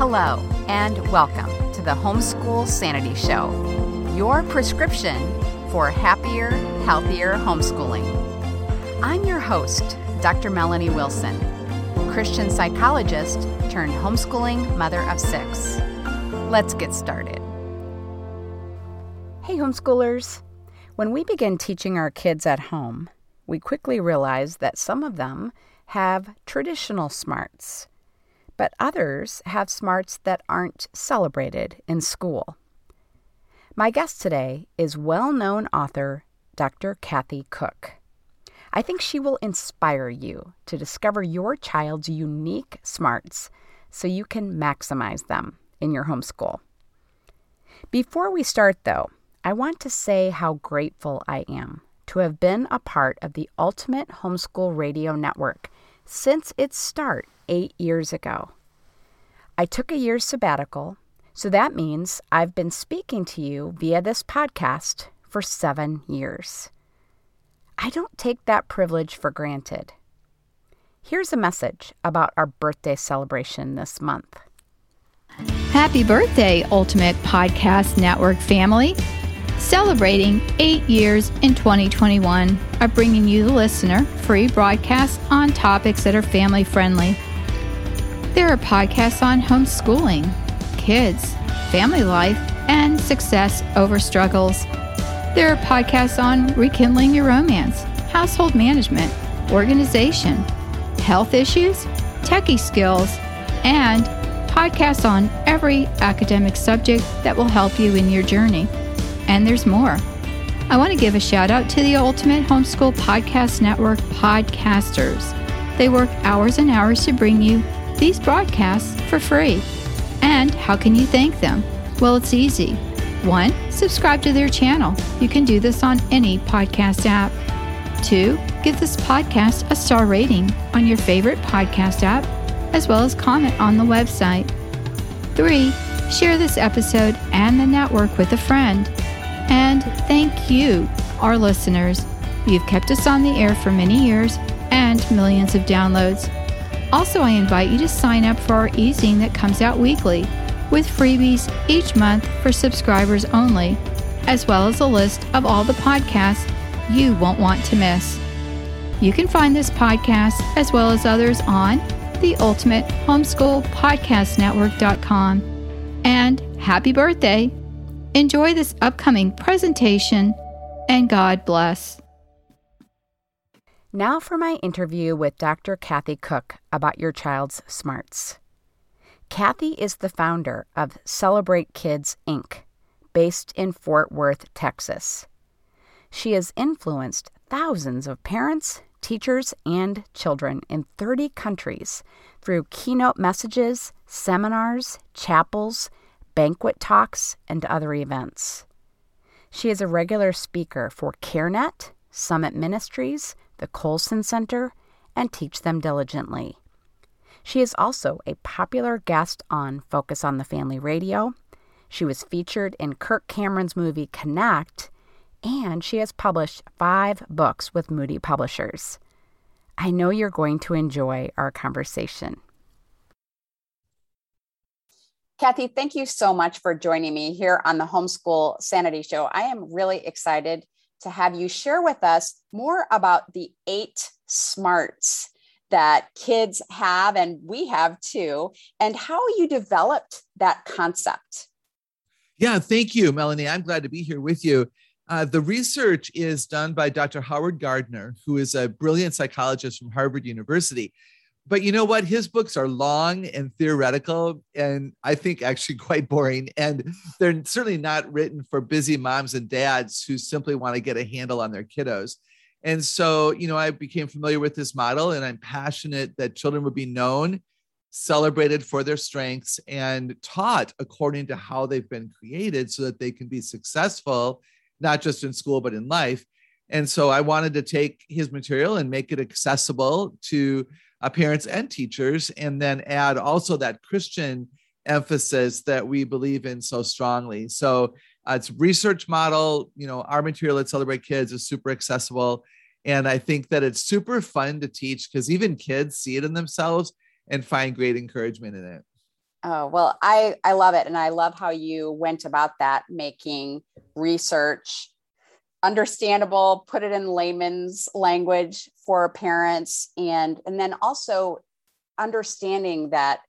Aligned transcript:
Hello, 0.00 0.38
and 0.66 0.96
welcome 1.12 1.50
to 1.74 1.82
the 1.82 1.90
Homeschool 1.90 2.66
Sanity 2.66 3.14
Show, 3.14 3.52
your 4.16 4.42
prescription 4.44 5.18
for 5.68 5.90
happier, 5.90 6.48
healthier 6.86 7.34
homeschooling. 7.34 8.06
I'm 9.02 9.24
your 9.24 9.40
host, 9.40 9.98
Dr. 10.22 10.48
Melanie 10.48 10.88
Wilson, 10.88 11.38
Christian 12.10 12.48
psychologist 12.48 13.42
turned 13.68 13.92
homeschooling 13.92 14.74
mother 14.78 15.02
of 15.02 15.20
six. 15.20 15.78
Let's 16.48 16.72
get 16.72 16.94
started. 16.94 17.36
Hey, 19.42 19.58
homeschoolers. 19.58 20.40
When 20.96 21.10
we 21.10 21.24
begin 21.24 21.58
teaching 21.58 21.98
our 21.98 22.10
kids 22.10 22.46
at 22.46 22.58
home, 22.58 23.10
we 23.46 23.60
quickly 23.60 24.00
realize 24.00 24.56
that 24.56 24.78
some 24.78 25.04
of 25.04 25.16
them 25.16 25.52
have 25.88 26.30
traditional 26.46 27.10
smarts, 27.10 27.86
but 28.60 28.74
others 28.78 29.40
have 29.46 29.70
smarts 29.70 30.18
that 30.24 30.42
aren't 30.46 30.86
celebrated 30.92 31.80
in 31.88 31.98
school. 31.98 32.58
My 33.74 33.90
guest 33.90 34.20
today 34.20 34.66
is 34.76 34.98
well 34.98 35.32
known 35.32 35.66
author 35.72 36.24
Dr. 36.56 36.98
Kathy 37.00 37.46
Koch. 37.48 37.92
I 38.70 38.82
think 38.82 39.00
she 39.00 39.18
will 39.18 39.38
inspire 39.40 40.10
you 40.10 40.52
to 40.66 40.76
discover 40.76 41.22
your 41.22 41.56
child's 41.56 42.10
unique 42.10 42.80
smarts 42.82 43.48
so 43.88 44.06
you 44.06 44.26
can 44.26 44.60
maximize 44.60 45.26
them 45.26 45.56
in 45.80 45.92
your 45.94 46.04
homeschool. 46.04 46.58
Before 47.90 48.30
we 48.30 48.42
start, 48.42 48.76
though, 48.84 49.08
I 49.42 49.54
want 49.54 49.80
to 49.80 49.88
say 49.88 50.28
how 50.28 50.60
grateful 50.60 51.22
I 51.26 51.46
am 51.48 51.80
to 52.08 52.18
have 52.18 52.38
been 52.38 52.68
a 52.70 52.78
part 52.78 53.16
of 53.22 53.32
the 53.32 53.48
Ultimate 53.58 54.08
Homeschool 54.20 54.76
Radio 54.76 55.16
Network 55.16 55.70
since 56.04 56.52
its 56.58 56.76
start 56.76 57.26
eight 57.50 57.74
years 57.76 58.14
ago. 58.14 58.52
I 59.58 59.66
took 59.66 59.92
a 59.92 59.96
year's 59.96 60.24
sabbatical, 60.24 60.96
so 61.34 61.50
that 61.50 61.74
means 61.74 62.22
I've 62.32 62.54
been 62.54 62.70
speaking 62.70 63.26
to 63.26 63.42
you 63.42 63.74
via 63.78 64.00
this 64.00 64.22
podcast 64.22 65.08
for 65.28 65.42
seven 65.42 66.00
years. 66.08 66.70
I 67.76 67.90
don't 67.90 68.16
take 68.16 68.44
that 68.46 68.68
privilege 68.68 69.16
for 69.16 69.30
granted. 69.30 69.92
Here's 71.02 71.32
a 71.32 71.36
message 71.36 71.92
about 72.04 72.32
our 72.36 72.46
birthday 72.46 72.96
celebration 72.96 73.74
this 73.74 74.00
month. 74.00 74.38
Happy 75.72 76.04
birthday, 76.04 76.62
Ultimate 76.64 77.16
Podcast 77.16 77.96
Network 77.96 78.38
family! 78.38 78.94
Celebrating 79.58 80.40
eight 80.58 80.82
years 80.88 81.30
in 81.42 81.54
2021 81.54 82.58
of 82.80 82.94
bringing 82.94 83.28
you, 83.28 83.44
the 83.44 83.52
listener, 83.52 84.04
free 84.04 84.48
broadcasts 84.48 85.18
on 85.30 85.50
topics 85.50 86.02
that 86.04 86.14
are 86.14 86.22
family 86.22 86.64
friendly. 86.64 87.16
There 88.34 88.48
are 88.48 88.56
podcasts 88.56 89.22
on 89.22 89.42
homeschooling, 89.42 90.30
kids, 90.78 91.34
family 91.72 92.04
life, 92.04 92.38
and 92.68 92.98
success 93.00 93.64
over 93.74 93.98
struggles. 93.98 94.64
There 95.34 95.48
are 95.52 95.56
podcasts 95.56 96.22
on 96.22 96.54
rekindling 96.54 97.12
your 97.12 97.26
romance, 97.26 97.82
household 98.12 98.54
management, 98.54 99.12
organization, 99.50 100.36
health 101.00 101.34
issues, 101.34 101.84
techie 102.22 102.58
skills, 102.58 103.08
and 103.64 104.04
podcasts 104.48 105.08
on 105.08 105.28
every 105.46 105.86
academic 105.98 106.54
subject 106.54 107.02
that 107.24 107.36
will 107.36 107.48
help 107.48 107.80
you 107.80 107.96
in 107.96 108.08
your 108.10 108.22
journey. 108.22 108.68
And 109.26 109.44
there's 109.44 109.66
more. 109.66 109.96
I 110.68 110.76
want 110.76 110.92
to 110.92 110.98
give 110.98 111.16
a 111.16 111.20
shout 111.20 111.50
out 111.50 111.68
to 111.70 111.82
the 111.82 111.96
Ultimate 111.96 112.46
Homeschool 112.46 112.92
Podcast 112.92 113.60
Network 113.60 113.98
podcasters. 113.98 115.36
They 115.78 115.88
work 115.88 116.10
hours 116.22 116.58
and 116.58 116.70
hours 116.70 117.04
to 117.06 117.12
bring 117.12 117.42
you 117.42 117.62
these 118.00 118.18
broadcasts 118.18 119.00
for 119.02 119.20
free. 119.20 119.62
And 120.22 120.52
how 120.54 120.76
can 120.76 120.94
you 120.94 121.06
thank 121.06 121.38
them? 121.38 121.62
Well, 122.00 122.16
it's 122.16 122.34
easy. 122.34 122.74
One, 123.22 123.52
subscribe 123.70 124.22
to 124.22 124.32
their 124.32 124.48
channel. 124.48 124.94
You 125.20 125.28
can 125.28 125.44
do 125.44 125.60
this 125.60 125.82
on 125.82 126.00
any 126.10 126.38
podcast 126.38 127.04
app. 127.06 127.30
Two, 128.02 128.38
give 128.64 128.80
this 128.80 128.96
podcast 128.96 129.70
a 129.70 129.76
star 129.76 130.06
rating 130.06 130.50
on 130.72 130.86
your 130.86 130.96
favorite 130.96 131.38
podcast 131.40 132.02
app, 132.02 132.24
as 132.74 132.88
well 132.88 133.04
as 133.04 133.14
comment 133.14 133.58
on 133.60 133.76
the 133.76 133.84
website. 133.84 134.50
Three, 135.34 135.70
share 136.10 136.38
this 136.38 136.56
episode 136.56 137.14
and 137.32 137.60
the 137.60 137.66
network 137.66 138.16
with 138.16 138.32
a 138.32 138.38
friend. 138.38 138.88
And 139.50 139.84
thank 140.08 140.50
you, 140.50 140.88
our 141.20 141.36
listeners. 141.36 142.06
You've 142.46 142.66
kept 142.66 142.90
us 142.90 143.06
on 143.06 143.22
the 143.22 143.36
air 143.36 143.54
for 143.56 143.70
many 143.70 144.06
years 144.06 144.38
and 144.70 145.04
millions 145.10 145.54
of 145.54 145.62
downloads. 145.62 146.30
Also, 146.92 147.20
I 147.20 147.30
invite 147.30 147.70
you 147.70 147.78
to 147.78 147.88
sign 147.88 148.24
up 148.24 148.38
for 148.40 148.54
our 148.54 148.68
e-zine 148.74 149.18
that 149.18 149.34
comes 149.34 149.60
out 149.60 149.78
weekly 149.78 150.22
with 150.70 150.86
freebies 150.86 151.52
each 151.68 151.94
month 151.96 152.26
for 152.42 152.52
subscribers 152.52 153.24
only, 153.26 153.76
as 154.26 154.46
well 154.46 154.68
as 154.68 154.80
a 154.80 154.86
list 154.86 155.24
of 155.34 155.46
all 155.46 155.64
the 155.64 155.72
podcasts 155.74 156.50
you 156.90 157.14
won't 157.14 157.38
want 157.38 157.64
to 157.66 157.76
miss. 157.76 158.18
You 159.00 159.12
can 159.12 159.28
find 159.28 159.54
this 159.54 159.70
podcast 159.70 160.40
as 160.56 160.72
well 160.72 160.90
as 160.90 161.06
others 161.06 161.40
on 161.42 161.78
the 162.20 162.36
Ultimate 162.38 162.84
Homeschool 163.06 163.62
Podcast 163.68 164.38
Network.com. 164.38 165.42
And 166.04 166.40
happy 166.60 166.92
birthday! 166.92 167.50
Enjoy 168.14 168.54
this 168.54 168.74
upcoming 168.82 169.32
presentation 169.32 170.34
and 170.88 171.08
God 171.08 171.44
bless. 171.44 171.99
Now 173.92 174.20
for 174.20 174.38
my 174.38 174.52
interview 174.62 175.16
with 175.16 175.36
Dr. 175.36 175.74
Kathy 175.74 176.14
Koch 176.14 176.54
about 176.72 177.00
your 177.00 177.10
child's 177.10 177.60
smarts. 177.66 178.38
Kathy 179.30 179.70
is 179.70 179.96
the 179.96 180.08
founder 180.08 180.66
of 180.76 180.96
Celebrate 181.04 181.74
Kids, 181.74 182.16
Inc., 182.24 182.58
based 183.12 183.52
in 183.56 183.72
Fort 183.72 184.12
Worth, 184.12 184.54
Texas. 184.54 185.26
She 186.08 186.32
has 186.32 186.52
influenced 186.54 187.32
thousands 187.48 188.06
of 188.06 188.22
parents, 188.22 188.80
teachers, 189.00 189.54
and 189.66 190.04
children 190.14 190.60
in 190.68 190.86
30 190.96 191.30
countries 191.30 192.04
through 192.40 192.68
keynote 192.70 193.18
messages, 193.18 193.92
seminars, 194.06 195.00
chapels, 195.14 195.90
banquet 196.36 196.78
talks, 196.78 197.36
and 197.48 197.64
other 197.64 197.92
events. 197.92 198.66
She 199.50 199.68
is 199.68 199.80
a 199.80 199.88
regular 199.88 200.32
speaker 200.32 200.90
for 200.90 201.12
CareNet, 201.20 201.90
Summit 202.12 202.54
Ministries, 202.54 203.34
the 203.60 203.68
Colson 203.68 204.22
Center, 204.24 204.72
and 205.14 205.32
Teach 205.32 205.62
Them 205.62 205.80
Diligently. 205.80 206.56
She 207.42 207.60
is 207.60 207.74
also 207.78 208.18
a 208.26 208.34
popular 208.36 208.98
guest 208.98 209.42
on 209.50 209.82
Focus 209.88 210.24
on 210.24 210.38
the 210.38 210.44
Family 210.44 210.78
Radio. 210.78 211.34
She 211.88 212.04
was 212.04 212.24
featured 212.24 212.74
in 212.78 212.94
Kirk 212.94 213.26
Cameron's 213.28 213.76
movie 213.76 214.08
Connect, 214.12 214.90
and 215.42 215.84
she 215.84 215.98
has 215.98 216.12
published 216.12 216.62
five 216.78 217.22
books 217.28 217.72
with 217.72 217.90
Moody 217.90 218.18
Publishers. 218.18 218.98
I 219.78 219.90
know 219.90 220.10
you're 220.10 220.30
going 220.30 220.58
to 220.60 220.74
enjoy 220.74 221.30
our 221.36 221.50
conversation. 221.50 222.40
Kathy, 225.38 225.68
thank 225.68 225.94
you 225.94 226.04
so 226.04 226.34
much 226.34 226.58
for 226.58 226.74
joining 226.74 227.14
me 227.14 227.32
here 227.32 227.62
on 227.64 227.78
the 227.78 227.86
Homeschool 227.86 228.60
Sanity 228.60 229.00
Show. 229.00 229.30
I 229.32 229.42
am 229.42 229.72
really 229.72 230.06
excited 230.06 230.66
to 231.02 231.10
have 231.10 231.34
you 231.34 231.48
share 231.48 231.82
with 231.82 232.02
us 232.02 232.40
more 232.52 232.86
about 232.90 233.32
the 233.32 233.52
eight 233.66 234.10
smarts 234.26 235.30
that 235.70 236.08
kids 236.14 236.60
have 236.70 237.16
and 237.16 237.38
we 237.44 237.68
have 237.68 238.00
too, 238.00 238.52
and 238.80 238.96
how 238.96 239.20
you 239.36 239.48
developed 239.48 240.22
that 240.36 240.64
concept. 240.64 241.48
Yeah, 242.38 242.58
thank 242.58 242.94
you, 242.94 243.12
Melanie. 243.12 243.48
I'm 243.48 243.62
glad 243.62 243.82
to 243.82 243.88
be 243.88 244.02
here 244.02 244.20
with 244.20 244.44
you. 244.44 244.70
Uh, 245.08 245.24
the 245.24 245.40
research 245.40 246.10
is 246.14 246.46
done 246.46 246.72
by 246.72 246.88
Dr. 246.88 247.20
Howard 247.20 247.58
Gardner, 247.58 248.14
who 248.24 248.36
is 248.36 248.54
a 248.54 248.68
brilliant 248.68 249.14
psychologist 249.14 249.78
from 249.78 249.90
Harvard 249.90 250.24
University. 250.24 250.92
But 251.50 251.62
you 251.64 251.72
know 251.72 251.84
what? 251.84 252.04
His 252.04 252.28
books 252.28 252.56
are 252.56 252.68
long 252.68 253.26
and 253.26 253.52
theoretical, 253.58 254.40
and 254.54 254.92
I 255.02 255.16
think 255.16 255.42
actually 255.42 255.74
quite 255.88 256.08
boring. 256.08 256.48
And 256.56 256.94
they're 257.18 257.44
certainly 257.44 257.76
not 257.76 258.10
written 258.10 258.46
for 258.48 258.60
busy 258.60 258.96
moms 258.96 259.34
and 259.34 259.48
dads 259.48 260.04
who 260.04 260.16
simply 260.16 260.54
want 260.54 260.76
to 260.76 260.80
get 260.80 260.96
a 260.96 261.04
handle 261.04 261.40
on 261.40 261.50
their 261.50 261.64
kiddos. 261.64 262.16
And 262.62 262.84
so, 262.84 263.32
you 263.32 263.48
know, 263.48 263.56
I 263.56 263.72
became 263.72 264.06
familiar 264.06 264.38
with 264.38 264.54
this 264.54 264.76
model, 264.76 265.10
and 265.10 265.24
I'm 265.24 265.38
passionate 265.38 266.16
that 266.18 266.36
children 266.36 266.62
would 266.62 266.74
be 266.74 266.86
known, 266.86 267.40
celebrated 267.90 268.62
for 268.62 268.84
their 268.84 268.96
strengths, 268.96 269.58
and 269.66 270.14
taught 270.22 270.72
according 270.78 271.26
to 271.28 271.36
how 271.36 271.66
they've 271.66 271.88
been 271.88 272.12
created 272.16 272.70
so 272.70 272.82
that 272.82 273.00
they 273.00 273.10
can 273.10 273.26
be 273.26 273.40
successful, 273.40 274.40
not 274.78 275.00
just 275.00 275.24
in 275.24 275.32
school, 275.32 275.60
but 275.60 275.74
in 275.74 275.88
life. 275.88 276.24
And 276.68 276.88
so 276.88 277.08
I 277.08 277.22
wanted 277.22 277.54
to 277.54 277.62
take 277.62 278.04
his 278.08 278.30
material 278.30 278.76
and 278.76 278.88
make 278.88 279.10
it 279.10 279.18
accessible 279.18 280.16
to 280.26 280.64
uh, 281.00 281.10
parents 281.10 281.46
and 281.46 281.70
teachers, 281.70 282.30
and 282.30 282.60
then 282.60 282.82
add 282.82 283.16
also 283.16 283.56
that 283.56 283.82
Christian 283.82 284.48
emphasis 284.86 285.62
that 285.62 285.86
we 285.86 286.04
believe 286.04 286.46
in 286.46 286.60
so 286.60 286.82
strongly. 286.82 287.48
So 287.48 287.94
uh, 288.26 288.34
it's 288.34 288.50
research 288.50 289.08
model. 289.08 289.70
You 289.76 289.86
know, 289.86 290.02
our 290.02 290.22
material 290.22 290.58
at 290.58 290.68
Celebrate 290.68 291.04
Kids 291.04 291.32
is 291.32 291.46
super 291.46 291.70
accessible. 291.70 292.44
And 292.84 293.06
I 293.06 293.18
think 293.18 293.48
that 293.48 293.62
it's 293.62 293.82
super 293.82 294.20
fun 294.20 294.60
to 294.60 294.68
teach 294.68 295.10
because 295.10 295.30
even 295.30 295.56
kids 295.56 295.98
see 295.98 296.16
it 296.16 296.24
in 296.24 296.32
themselves 296.32 296.92
and 297.28 297.44
find 297.44 297.76
great 297.76 297.96
encouragement 297.96 298.56
in 298.56 298.64
it. 298.64 298.82
Oh, 299.42 299.66
well, 299.66 299.98
I, 300.02 300.36
I 300.44 300.52
love 300.52 300.74
it. 300.74 300.86
And 300.86 300.96
I 300.96 301.10
love 301.10 301.38
how 301.38 301.50
you 301.50 301.90
went 301.90 302.24
about 302.24 302.52
that, 302.58 302.84
making 302.88 303.62
research 303.94 304.90
understandable, 305.62 306.64
put 306.66 306.82
it 306.82 306.92
in 306.92 307.06
layman's 307.06 307.88
language 307.94 308.68
for 308.90 309.08
parents. 309.08 309.92
And, 309.96 310.40
and 310.46 310.58
then 310.58 310.74
also 310.82 311.38
understanding 311.96 312.90
that 312.90 313.20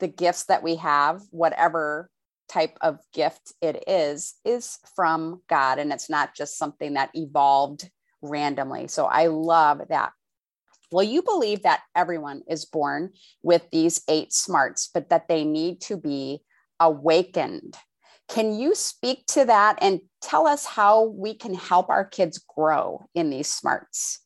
the 0.00 0.08
gifts 0.08 0.46
that 0.46 0.64
we 0.64 0.74
have, 0.74 1.22
whatever 1.30 2.10
type 2.48 2.76
of 2.80 2.98
gift 3.12 3.52
it 3.62 3.84
is, 3.86 4.34
is 4.44 4.80
from 4.96 5.40
God. 5.48 5.78
And 5.78 5.92
it's 5.92 6.10
not 6.10 6.34
just 6.34 6.58
something 6.58 6.94
that 6.94 7.10
evolved 7.14 7.88
randomly. 8.22 8.88
So 8.88 9.04
I 9.04 9.28
love 9.28 9.82
that 9.88 10.10
well, 10.90 11.04
you 11.04 11.22
believe 11.22 11.62
that 11.62 11.82
everyone 11.96 12.42
is 12.48 12.64
born 12.64 13.12
with 13.42 13.62
these 13.72 14.02
eight 14.08 14.32
smarts, 14.32 14.90
but 14.92 15.10
that 15.10 15.28
they 15.28 15.44
need 15.44 15.80
to 15.82 15.96
be 15.96 16.40
awakened. 16.78 17.76
Can 18.28 18.54
you 18.54 18.74
speak 18.74 19.26
to 19.28 19.44
that 19.44 19.78
and 19.80 20.00
tell 20.22 20.46
us 20.46 20.64
how 20.64 21.04
we 21.06 21.34
can 21.34 21.54
help 21.54 21.88
our 21.88 22.04
kids 22.04 22.44
grow 22.56 23.06
in 23.14 23.30
these 23.30 23.50
smarts? 23.50 24.23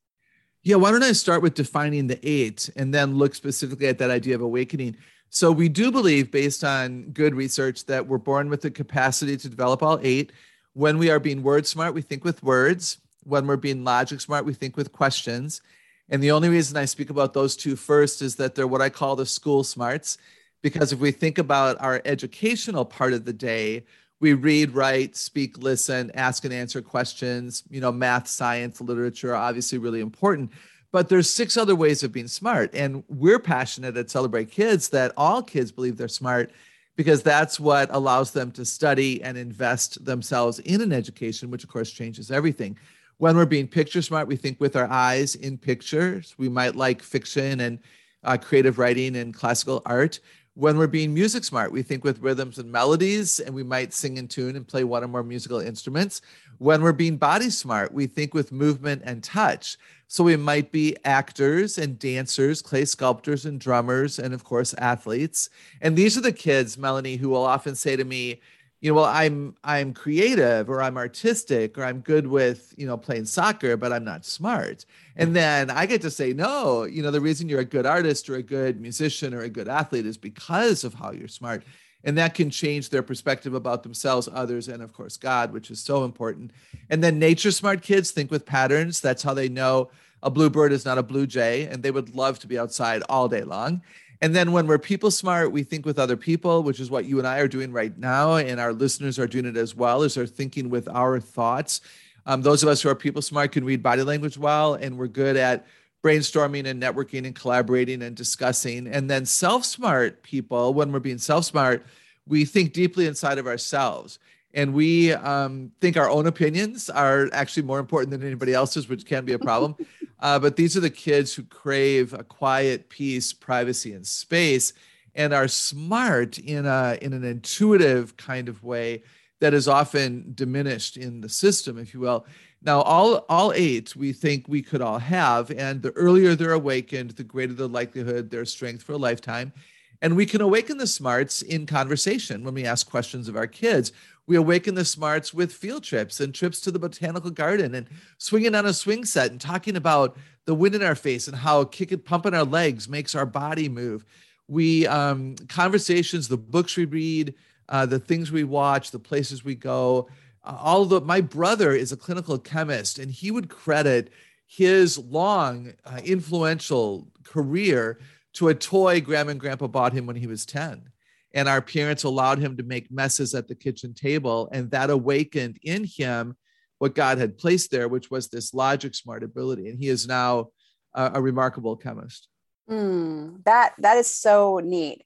Yeah, 0.69 0.77
why 0.77 0.91
don't 0.91 1.03
I 1.03 1.13
start 1.13 1.41
with 1.41 1.55
defining 1.55 2.09
the 2.09 2.21
eight 2.23 2.69
and 2.77 2.93
then 2.93 3.17
look 3.17 3.35
specifically 3.35 3.87
at 3.87 3.97
that 4.01 4.11
idea 4.11 4.35
of 4.35 4.43
awakening? 4.43 4.99
So, 5.31 5.51
we 5.51 5.67
do 5.67 5.91
believe, 5.91 6.31
based 6.31 6.63
on 6.63 7.05
good 7.13 7.35
research, 7.35 7.87
that 7.87 8.07
we're 8.07 8.19
born 8.19 8.51
with 8.51 8.61
the 8.61 8.71
capacity 8.71 9.39
to 9.39 9.49
develop 9.49 9.83
all 9.83 9.99
eight. 10.03 10.31
When 10.75 10.99
we 10.99 11.09
are 11.09 11.19
being 11.19 11.43
word 11.43 11.67
smart, 11.67 11.95
we 11.95 12.03
think 12.03 12.23
with 12.23 12.43
words. 12.43 12.99
When 13.25 13.47
we're 13.47 13.57
being 13.57 13.83
logic 13.83 14.21
smart, 14.21 14.45
we 14.45 14.53
think 14.53 14.77
with 14.77 14.93
questions. 14.93 15.63
And 16.11 16.23
the 16.23 16.33
only 16.33 16.51
reason 16.51 16.77
I 16.77 16.85
speak 16.85 17.09
about 17.09 17.33
those 17.33 17.57
two 17.57 17.75
first 17.75 18.21
is 18.21 18.37
that 18.37 18.55
they're 18.55 18.67
what 18.67 18.83
I 18.83 18.91
call 18.91 19.17
the 19.17 19.25
school 19.25 19.65
smarts. 19.65 20.19
Because 20.61 20.93
if 20.93 20.99
we 20.99 21.13
think 21.13 21.39
about 21.39 21.81
our 21.81 22.03
educational 22.05 22.85
part 22.85 23.15
of 23.15 23.25
the 23.25 23.33
day, 23.33 23.87
we 24.21 24.35
read, 24.35 24.73
write, 24.75 25.17
speak, 25.17 25.59
listen, 25.59 26.11
ask 26.15 26.45
and 26.45 26.53
answer 26.53 26.83
questions. 26.83 27.63
You 27.71 27.81
know, 27.81 27.93
math, 27.93 28.29
science, 28.29 28.81
literature 28.81 29.35
are 29.35 29.49
obviously 29.49 29.79
really 29.79 30.01
important. 30.01 30.51
But 30.91 31.09
there's 31.09 31.31
six 31.31 31.57
other 31.57 31.77
ways 31.77 32.03
of 32.03 32.13
being 32.13 32.29
smart. 32.29 32.75
And 32.75 33.05
we're 33.09 33.39
passionate 33.39 33.97
at 33.97 34.11
Celebrate 34.11 34.51
Kids 34.51 34.89
that 34.89 35.13
all 35.17 35.43
kids 35.43 35.71
believe 35.71 35.97
they're 35.97 36.09
smart 36.09 36.51
because 36.97 37.23
that's 37.23 37.61
what 37.61 37.89
allows 37.93 38.33
them 38.33 38.51
to 38.53 38.65
study 38.65 39.23
and 39.23 39.39
invest 39.39 40.05
themselves 40.05 40.59
in 40.61 40.81
an 40.81 40.93
education, 40.93 41.51
which 41.51 41.63
of 41.63 41.71
course 41.71 41.91
changes 41.91 42.31
everything 42.31 42.77
when 43.19 43.37
we're 43.37 43.47
being 43.47 43.69
picture 43.69 44.01
smart, 44.01 44.29
we 44.29 44.37
think 44.37 44.61
with 44.61 44.77
our 44.77 44.89
eyes 44.89 45.35
in 45.35 45.59
pictures. 45.59 46.35
We 46.39 46.49
might 46.49 46.77
like 46.77 47.03
fiction 47.03 47.61
and 47.61 47.79
uh, 48.25 48.37
creative 48.37 48.79
writing 48.79 49.17
and 49.17 49.35
classical 49.35 49.83
art. 49.87 50.21
When 50.59 50.77
we're 50.77 50.89
being 50.89 51.15
music 51.15 51.45
smart, 51.45 51.71
we 51.71 51.83
think 51.83 52.03
with 52.03 52.19
rhythms 52.19 52.59
and 52.59 52.73
melodies, 52.73 53.39
and 53.39 53.55
we 53.55 53.63
might 53.63 53.93
sing 53.93 54.17
in 54.17 54.27
tune 54.27 54.57
and 54.57 54.67
play 54.67 54.83
one 54.83 55.05
or 55.05 55.07
more 55.07 55.23
musical 55.23 55.61
instruments. 55.61 56.21
When 56.59 56.83
we're 56.83 56.91
being 56.91 57.17
body 57.17 57.49
smart, 57.49 57.95
we 57.95 58.09
think 58.09 58.35
with 58.35 58.51
movement 58.51 59.03
and 59.05 59.23
touch. 59.23 59.79
So 60.09 60.25
we 60.25 60.35
might 60.35 60.73
be 60.73 60.97
actors 61.05 61.79
and 61.79 61.97
dancers, 61.97 62.61
clay 62.61 62.87
sculptors 62.87 63.45
and 63.47 63.61
drummers, 63.61 64.19
and 64.19 64.35
of 64.35 64.43
course, 64.43 64.75
athletes. 64.79 65.49
And 65.81 65.97
these 65.97 66.19
are 66.19 66.23
the 66.23 66.33
kids, 66.33 66.77
Melanie, 66.77 67.19
who 67.19 67.29
will 67.29 67.45
often 67.45 67.77
say 67.77 67.95
to 67.95 68.03
me, 68.03 68.41
you 68.81 68.91
know 68.91 68.95
well 68.95 69.05
i'm 69.05 69.55
i'm 69.65 69.93
creative 69.93 70.71
or 70.71 70.81
i'm 70.83 70.97
artistic 70.97 71.77
or 71.77 71.85
i'm 71.85 72.01
good 72.01 72.27
with 72.27 72.73
you 72.77 72.87
know 72.87 72.97
playing 72.97 73.25
soccer 73.25 73.77
but 73.77 73.93
i'm 73.93 74.05
not 74.05 74.25
smart. 74.25 74.85
And 75.17 75.35
then 75.35 75.71
i 75.71 75.87
get 75.87 76.03
to 76.03 76.11
say 76.11 76.33
no 76.33 76.85
you 76.85 77.03
know 77.03 77.11
the 77.11 77.21
reason 77.21 77.49
you're 77.49 77.61
a 77.61 77.65
good 77.65 77.87
artist 77.87 78.29
or 78.29 78.37
a 78.37 78.43
good 78.43 78.81
musician 78.81 79.35
or 79.35 79.43
a 79.43 79.49
good 79.49 79.69
athlete 79.69 80.07
is 80.07 80.17
because 80.17 80.85
of 80.85 80.95
how 80.95 81.13
you're 81.13 81.29
smart. 81.29 81.65
And 82.05 82.17
that 82.17 82.35
can 82.35 82.49
change 82.49 82.91
their 82.91 83.03
perspective 83.03 83.55
about 83.55 83.83
themselves 83.83 84.29
others 84.33 84.69
and 84.69 84.83
of 84.83 84.93
course 84.93 85.17
god 85.17 85.53
which 85.53 85.71
is 85.71 85.81
so 85.81 86.05
important. 86.05 86.53
And 86.91 87.03
then 87.03 87.19
nature 87.19 87.51
smart 87.51 87.83
kids 87.83 88.13
think 88.13 88.31
with 88.31 88.47
patterns. 88.47 89.01
That's 89.01 89.23
how 89.23 89.35
they 89.35 89.49
know 89.49 89.91
a 90.23 90.31
bluebird 90.31 90.73
is 90.73 90.85
not 90.85 90.99
a 90.99 91.03
blue 91.03 91.27
jay 91.27 91.67
and 91.67 91.83
they 91.83 91.91
would 91.91 92.15
love 92.15 92.39
to 92.41 92.47
be 92.47 92.59
outside 92.59 93.03
all 93.09 93.29
day 93.29 93.43
long 93.43 93.83
and 94.21 94.35
then 94.35 94.53
when 94.53 94.67
we're 94.67 94.79
people 94.79 95.11
smart, 95.11 95.53
we 95.53 95.63
think 95.63 95.87
with 95.87 95.99
other 95.99 96.17
people, 96.17 96.63
which 96.63 96.81
is 96.81 96.91
what 96.91 97.05
you 97.05 97.19
and 97.19 97.27
I 97.27 97.39
are 97.39 97.49
doing 97.49 97.73
right 97.73 97.97
now. 97.97 98.35
And 98.35 98.59
our 98.59 98.73
listeners 98.73 99.19
are 99.19 99.29
doing 99.29 99.47
it 99.47 99.57
as 99.57 99.77
well, 99.77 100.03
is 100.03 100.15
they're 100.15 100.27
thinking 100.27 100.71
with 100.71 100.89
our 100.89 101.21
thoughts. 101.21 101.81
Um, 102.27 102.43
those 102.43 102.63
of 102.63 102.69
us 102.69 102.83
who 102.83 102.89
are 102.89 102.95
people 102.95 103.23
smart 103.23 103.53
can 103.53 103.65
read 103.65 103.83
body 103.83 104.03
language 104.03 104.37
well, 104.37 104.75
and 104.75 104.99
we're 104.99 105.07
good 105.07 105.37
at 105.37 105.67
brainstorming 106.03 106.67
and 106.67 106.83
networking 106.83 107.27
and 107.27 107.35
collaborating 107.35 108.03
and 108.03 108.17
discussing. 108.17 108.89
And 108.89 109.09
then 109.09 109.25
self 109.25 109.65
smart 109.65 110.23
people, 110.23 110.75
when 110.75 110.93
we're 110.93 110.99
being 110.99 111.19
self 111.19 111.45
smart, 111.45 111.87
we 112.27 112.45
think 112.45 112.73
deeply 112.73 113.07
inside 113.07 113.39
of 113.39 113.47
ourselves. 113.47 114.19
And 114.53 114.75
we 114.75 115.13
um, 115.13 115.71
think 115.81 115.97
our 115.97 116.11
own 116.11 116.27
opinions 116.27 116.91
are 116.91 117.29
actually 117.33 117.63
more 117.65 117.79
important 117.79 118.11
than 118.11 118.23
anybody 118.23 118.53
else's, 118.53 118.89
which 118.89 119.07
can 119.07 119.25
be 119.25 119.35
a 119.35 119.39
problem. 119.39 119.77
Uh, 120.21 120.39
but 120.39 120.57
these 120.57 120.77
are 120.77 120.81
the 120.81 120.91
kids 120.91 121.35
who 121.35 121.43
crave 121.45 122.13
a 122.13 122.25
quiet 122.25 122.89
peace, 122.89 123.33
privacy, 123.33 123.93
and 123.93 124.07
space, 124.07 124.73
and 125.15 125.33
are 125.33 125.49
smart 125.49 126.39
in 126.39 126.67
a 126.67 126.99
in 127.01 127.13
an 127.13 127.25
intuitive 127.25 128.17
kind 128.17 128.49
of 128.49 128.65
way 128.65 129.03
that 129.41 129.55
is 129.55 129.69
often 129.69 130.33
diminished 130.35 130.97
in 130.97 131.21
the 131.21 131.29
system, 131.29 131.79
if 131.79 131.95
you 131.95 132.01
will. 132.01 132.27
Now, 132.63 132.83
all 132.83 133.25
all 133.29 133.53
eight 133.55 133.95
we 133.95 134.13
think 134.13 134.49
we 134.49 134.63
could 134.63 134.81
all 134.81 134.99
have, 134.99 135.51
and 135.51 135.83
the 135.83 135.93
earlier 135.93 136.35
they're 136.35 136.53
awakened, 136.53 137.11
the 137.11 137.25
greater 137.25 137.55
the 137.55 137.69
likelihood 137.69 138.31
their 138.31 138.45
strength 138.45 138.83
for 138.83 138.93
a 138.93 138.99
lifetime. 138.99 139.53
And 140.01 140.17
we 140.17 140.27
can 140.27 140.41
awaken 140.41 140.79
the 140.79 140.87
smarts 140.87 141.43
in 141.43 141.67
conversation 141.67 142.45
when 142.45 142.55
we 142.55 142.65
ask 142.65 142.89
questions 142.89 143.29
of 143.29 143.37
our 143.37 143.49
kids 143.49 143.93
we 144.29 144.37
awaken 144.37 144.75
the 144.75 144.85
smarts 144.85 145.33
with 145.33 145.51
field 145.51 145.83
trips 145.83 146.21
and 146.21 146.35
trips 146.35 146.61
to 146.61 146.71
the 146.71 146.79
botanical 146.79 147.31
garden 147.31 147.75
and 147.75 147.89
swinging 148.19 148.55
on 148.55 148.67
a 148.67 148.75
swing 148.75 149.07
set 149.07 149.31
and 149.31 149.41
talking 149.41 149.75
about 149.75 150.19
the 150.45 150.55
wind 150.55 150.75
in 150.75 150.83
our 150.83 150.95
face 150.95 151.29
and 151.29 151.37
how 151.37 151.65
kicking, 151.65 151.99
pumping 151.99 152.35
our 152.35 152.45
legs 152.45 152.91
makes 152.91 153.15
our 153.15 153.25
body 153.25 153.71
move. 153.71 154.05
We 154.47 154.87
um, 154.87 155.35
conversations, 155.49 156.29
the 156.29 156.37
books 156.37 156.77
we 156.77 156.85
read, 156.85 157.35
uh, 157.71 157.87
the 157.87 157.99
things 157.99 158.31
we 158.31 158.45
watch, 158.45 158.91
the 158.91 158.99
places 158.99 159.45
we 159.45 159.55
go. 159.55 160.09
Uh, 160.45 160.59
all 160.61 160.85
the 160.85 161.01
my 161.01 161.23
brother 161.23 161.73
is 161.73 161.91
a 161.91 161.97
clinical 161.97 162.39
chemist, 162.39 162.99
and 162.99 163.11
he 163.11 163.31
would 163.31 163.49
credit 163.49 164.13
his 164.47 164.99
long, 164.99 165.73
uh, 165.87 166.01
influential 166.05 167.09
career 167.25 167.99
to 168.35 168.49
a 168.49 168.55
toy 168.55 169.01
Grandma 169.01 169.33
and 169.33 169.41
Grandpa 169.41 169.67
bought 169.69 169.95
him 169.95 170.07
when 170.07 170.17
he 170.17 170.27
was 170.27 170.45
ten 170.45 170.91
and 171.35 171.49
our 171.49 171.61
parents 171.61 172.05
allowed 172.05 172.39
him 172.39 172.57
to 172.57 172.63
make 172.63 172.91
messes 172.91 173.35
at 173.35 173.49
the 173.49 173.55
kitchen 173.55 173.95
table 173.95 174.49
and 174.53 174.71
that 174.71 174.91
awakened 174.91 175.59
in 175.63 175.85
him 175.85 176.37
what 176.79 176.95
god 176.95 177.19
had 177.19 177.37
placed 177.39 177.71
there 177.71 177.89
which 177.89 178.11
was 178.11 178.29
this 178.29 178.55
logic 178.55 178.95
smart 178.95 179.23
ability. 179.23 179.69
And 179.69 179.79
he 179.79 179.89
is 179.89 180.07
now 180.07 180.49
a, 180.95 181.13
a 181.15 181.23
remarkable 181.23 181.77
chemist. 181.77 182.29
Mm, 182.71 183.45
that 183.45 183.75
that 183.79 183.97
is 183.97 184.13
so 184.13 184.61
neat. 184.63 185.03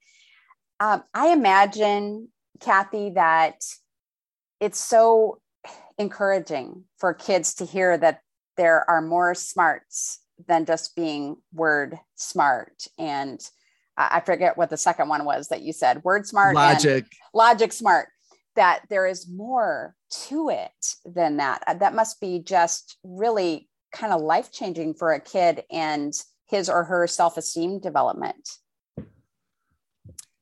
Um, 0.80 1.04
i 1.14 1.28
imagine 1.28 2.28
kathy 2.60 3.10
that 3.10 3.56
it's 4.60 4.78
so 4.78 5.40
encouraging 5.98 6.84
for 6.98 7.14
kids 7.14 7.54
to 7.54 7.64
hear 7.64 7.96
that 7.98 8.20
there 8.56 8.88
are 8.88 9.00
more 9.00 9.34
smarts 9.34 10.20
than 10.46 10.64
just 10.64 10.96
being 10.96 11.36
word 11.52 11.98
smart 12.14 12.86
and 12.98 13.40
I 14.10 14.20
forget 14.20 14.56
what 14.56 14.70
the 14.70 14.76
second 14.76 15.08
one 15.08 15.24
was 15.24 15.48
that 15.48 15.62
you 15.62 15.72
said 15.72 16.02
word 16.04 16.26
smart 16.26 16.54
logic. 16.54 17.06
logic 17.34 17.72
smart 17.72 18.08
that 18.56 18.82
there 18.90 19.06
is 19.06 19.28
more 19.28 19.94
to 20.28 20.50
it 20.50 20.94
than 21.04 21.38
that. 21.38 21.62
Uh, 21.66 21.74
that 21.74 21.94
must 21.94 22.20
be 22.20 22.38
just 22.38 22.98
really 23.02 23.68
kind 23.92 24.12
of 24.12 24.20
life 24.20 24.52
changing 24.52 24.94
for 24.94 25.12
a 25.12 25.20
kid 25.20 25.64
and 25.70 26.12
his 26.48 26.68
or 26.68 26.84
her 26.84 27.06
self-esteem 27.06 27.80
development. 27.80 28.48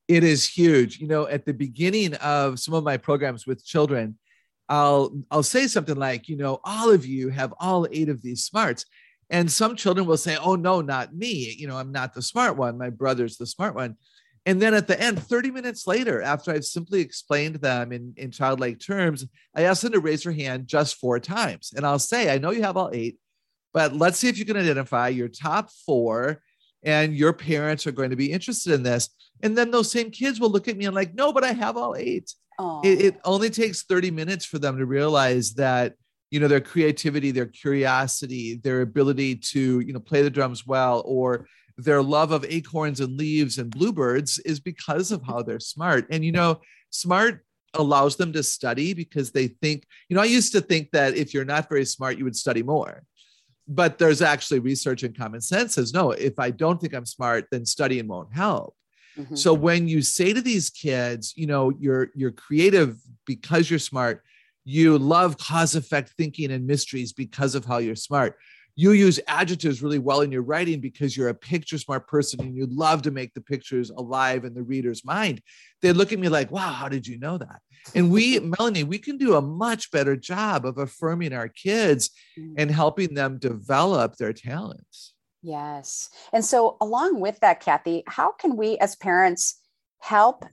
It 0.08 0.24
is 0.24 0.48
huge. 0.48 0.98
You 0.98 1.06
know 1.06 1.26
at 1.26 1.44
the 1.46 1.54
beginning 1.54 2.14
of 2.14 2.58
some 2.58 2.74
of 2.74 2.84
my 2.84 2.96
programs 2.96 3.46
with 3.46 3.64
children 3.64 4.18
i'll 4.70 5.12
i'll 5.32 5.42
say 5.42 5.66
something 5.66 5.96
like 5.96 6.28
you 6.28 6.36
know 6.36 6.60
all 6.64 6.90
of 6.90 7.04
you 7.04 7.28
have 7.28 7.52
all 7.58 7.86
eight 7.90 8.08
of 8.08 8.22
these 8.22 8.44
smarts 8.44 8.86
and 9.30 9.50
some 9.50 9.76
children 9.76 10.06
will 10.06 10.16
say, 10.16 10.36
Oh, 10.36 10.56
no, 10.56 10.80
not 10.80 11.14
me. 11.14 11.54
You 11.56 11.68
know, 11.68 11.76
I'm 11.76 11.92
not 11.92 12.14
the 12.14 12.22
smart 12.22 12.56
one. 12.56 12.76
My 12.76 12.90
brother's 12.90 13.36
the 13.36 13.46
smart 13.46 13.74
one. 13.74 13.96
And 14.46 14.60
then 14.60 14.74
at 14.74 14.88
the 14.88 15.00
end, 15.00 15.22
30 15.22 15.50
minutes 15.50 15.86
later, 15.86 16.22
after 16.22 16.50
I've 16.50 16.64
simply 16.64 17.00
explained 17.00 17.56
them 17.56 17.92
in, 17.92 18.14
in 18.16 18.30
childlike 18.30 18.80
terms, 18.80 19.26
I 19.54 19.62
ask 19.62 19.82
them 19.82 19.92
to 19.92 20.00
raise 20.00 20.24
their 20.24 20.32
hand 20.32 20.66
just 20.66 20.96
four 20.96 21.20
times. 21.20 21.72
And 21.76 21.86
I'll 21.86 21.98
say, 21.98 22.32
I 22.32 22.38
know 22.38 22.50
you 22.50 22.62
have 22.62 22.76
all 22.76 22.90
eight, 22.92 23.18
but 23.72 23.94
let's 23.94 24.18
see 24.18 24.28
if 24.28 24.38
you 24.38 24.46
can 24.46 24.56
identify 24.56 25.08
your 25.08 25.28
top 25.28 25.70
four. 25.86 26.42
And 26.82 27.14
your 27.14 27.34
parents 27.34 27.86
are 27.86 27.92
going 27.92 28.08
to 28.08 28.16
be 28.16 28.32
interested 28.32 28.72
in 28.72 28.82
this. 28.82 29.10
And 29.42 29.56
then 29.56 29.70
those 29.70 29.92
same 29.92 30.10
kids 30.10 30.40
will 30.40 30.48
look 30.48 30.66
at 30.66 30.78
me 30.78 30.86
and 30.86 30.94
like, 30.94 31.14
no, 31.14 31.30
but 31.30 31.44
I 31.44 31.52
have 31.52 31.76
all 31.76 31.94
eight. 31.94 32.34
It, 32.82 33.00
it 33.02 33.20
only 33.24 33.50
takes 33.50 33.82
30 33.82 34.10
minutes 34.10 34.46
for 34.46 34.58
them 34.58 34.78
to 34.78 34.86
realize 34.86 35.54
that 35.54 35.94
you 36.30 36.38
know 36.40 36.48
their 36.48 36.60
creativity 36.60 37.30
their 37.30 37.46
curiosity 37.46 38.60
their 38.62 38.82
ability 38.82 39.34
to 39.34 39.80
you 39.80 39.92
know 39.92 40.00
play 40.00 40.22
the 40.22 40.30
drums 40.30 40.66
well 40.66 41.02
or 41.04 41.46
their 41.84 42.02
love 42.02 42.30
of 42.32 42.44
acorns 42.48 43.00
and 43.00 43.16
leaves 43.16 43.58
and 43.58 43.70
bluebirds 43.70 44.38
is 44.40 44.60
because 44.60 45.10
of 45.12 45.22
how 45.26 45.42
they're 45.42 45.60
smart. 45.60 46.06
And, 46.10 46.24
you 46.24 46.32
know, 46.32 46.60
smart 46.90 47.44
allows 47.74 48.16
them 48.16 48.32
to 48.32 48.42
study 48.42 48.92
because 48.92 49.30
they 49.30 49.48
think, 49.48 49.86
you 50.08 50.16
know, 50.16 50.22
I 50.22 50.26
used 50.26 50.52
to 50.52 50.60
think 50.60 50.90
that 50.92 51.16
if 51.16 51.32
you're 51.32 51.44
not 51.44 51.68
very 51.68 51.84
smart, 51.84 52.18
you 52.18 52.24
would 52.24 52.36
study 52.36 52.62
more. 52.62 53.02
But 53.68 53.98
there's 53.98 54.20
actually 54.20 54.58
research 54.58 55.04
and 55.04 55.16
common 55.16 55.40
sense 55.40 55.74
says, 55.74 55.94
no, 55.94 56.10
if 56.10 56.38
I 56.38 56.50
don't 56.50 56.80
think 56.80 56.92
I'm 56.92 57.06
smart, 57.06 57.46
then 57.50 57.64
studying 57.64 58.08
won't 58.08 58.34
help. 58.34 58.74
Mm-hmm. 59.16 59.36
So 59.36 59.54
when 59.54 59.86
you 59.86 60.02
say 60.02 60.32
to 60.32 60.40
these 60.40 60.70
kids, 60.70 61.34
you 61.36 61.46
know, 61.46 61.70
you're 61.78 62.10
you're 62.14 62.30
creative 62.30 62.96
because 63.26 63.70
you're 63.70 63.78
smart, 63.78 64.24
you 64.64 64.98
love 64.98 65.38
cause 65.38 65.74
effect 65.74 66.12
thinking 66.16 66.50
and 66.50 66.66
mysteries 66.66 67.12
because 67.12 67.54
of 67.54 67.64
how 67.64 67.78
you're 67.78 67.96
smart 67.96 68.36
you 68.80 68.92
use 68.92 69.20
adjectives 69.26 69.82
really 69.82 69.98
well 69.98 70.22
in 70.22 70.32
your 70.32 70.42
writing 70.42 70.80
because 70.80 71.14
you're 71.14 71.28
a 71.28 71.34
picture 71.34 71.76
smart 71.76 72.06
person 72.08 72.40
and 72.40 72.56
you 72.56 72.66
love 72.66 73.02
to 73.02 73.10
make 73.10 73.34
the 73.34 73.40
pictures 73.42 73.90
alive 73.90 74.46
in 74.46 74.54
the 74.54 74.62
reader's 74.62 75.04
mind. 75.04 75.42
They 75.82 75.92
look 75.92 76.14
at 76.14 76.18
me 76.18 76.30
like, 76.30 76.50
wow, 76.50 76.72
how 76.72 76.88
did 76.88 77.06
you 77.06 77.18
know 77.18 77.36
that? 77.36 77.60
And 77.94 78.10
we, 78.10 78.38
Melanie, 78.58 78.84
we 78.84 78.98
can 78.98 79.18
do 79.18 79.36
a 79.36 79.42
much 79.42 79.90
better 79.90 80.16
job 80.16 80.64
of 80.64 80.78
affirming 80.78 81.34
our 81.34 81.48
kids 81.48 82.08
mm. 82.38 82.54
and 82.56 82.70
helping 82.70 83.12
them 83.12 83.36
develop 83.36 84.16
their 84.16 84.32
talents. 84.32 85.12
Yes. 85.42 86.08
And 86.32 86.44
so, 86.44 86.78
along 86.80 87.20
with 87.20 87.40
that, 87.40 87.60
Kathy, 87.60 88.02
how 88.06 88.32
can 88.32 88.56
we 88.56 88.76
as 88.78 88.96
parents 88.96 89.58
help 89.98 90.44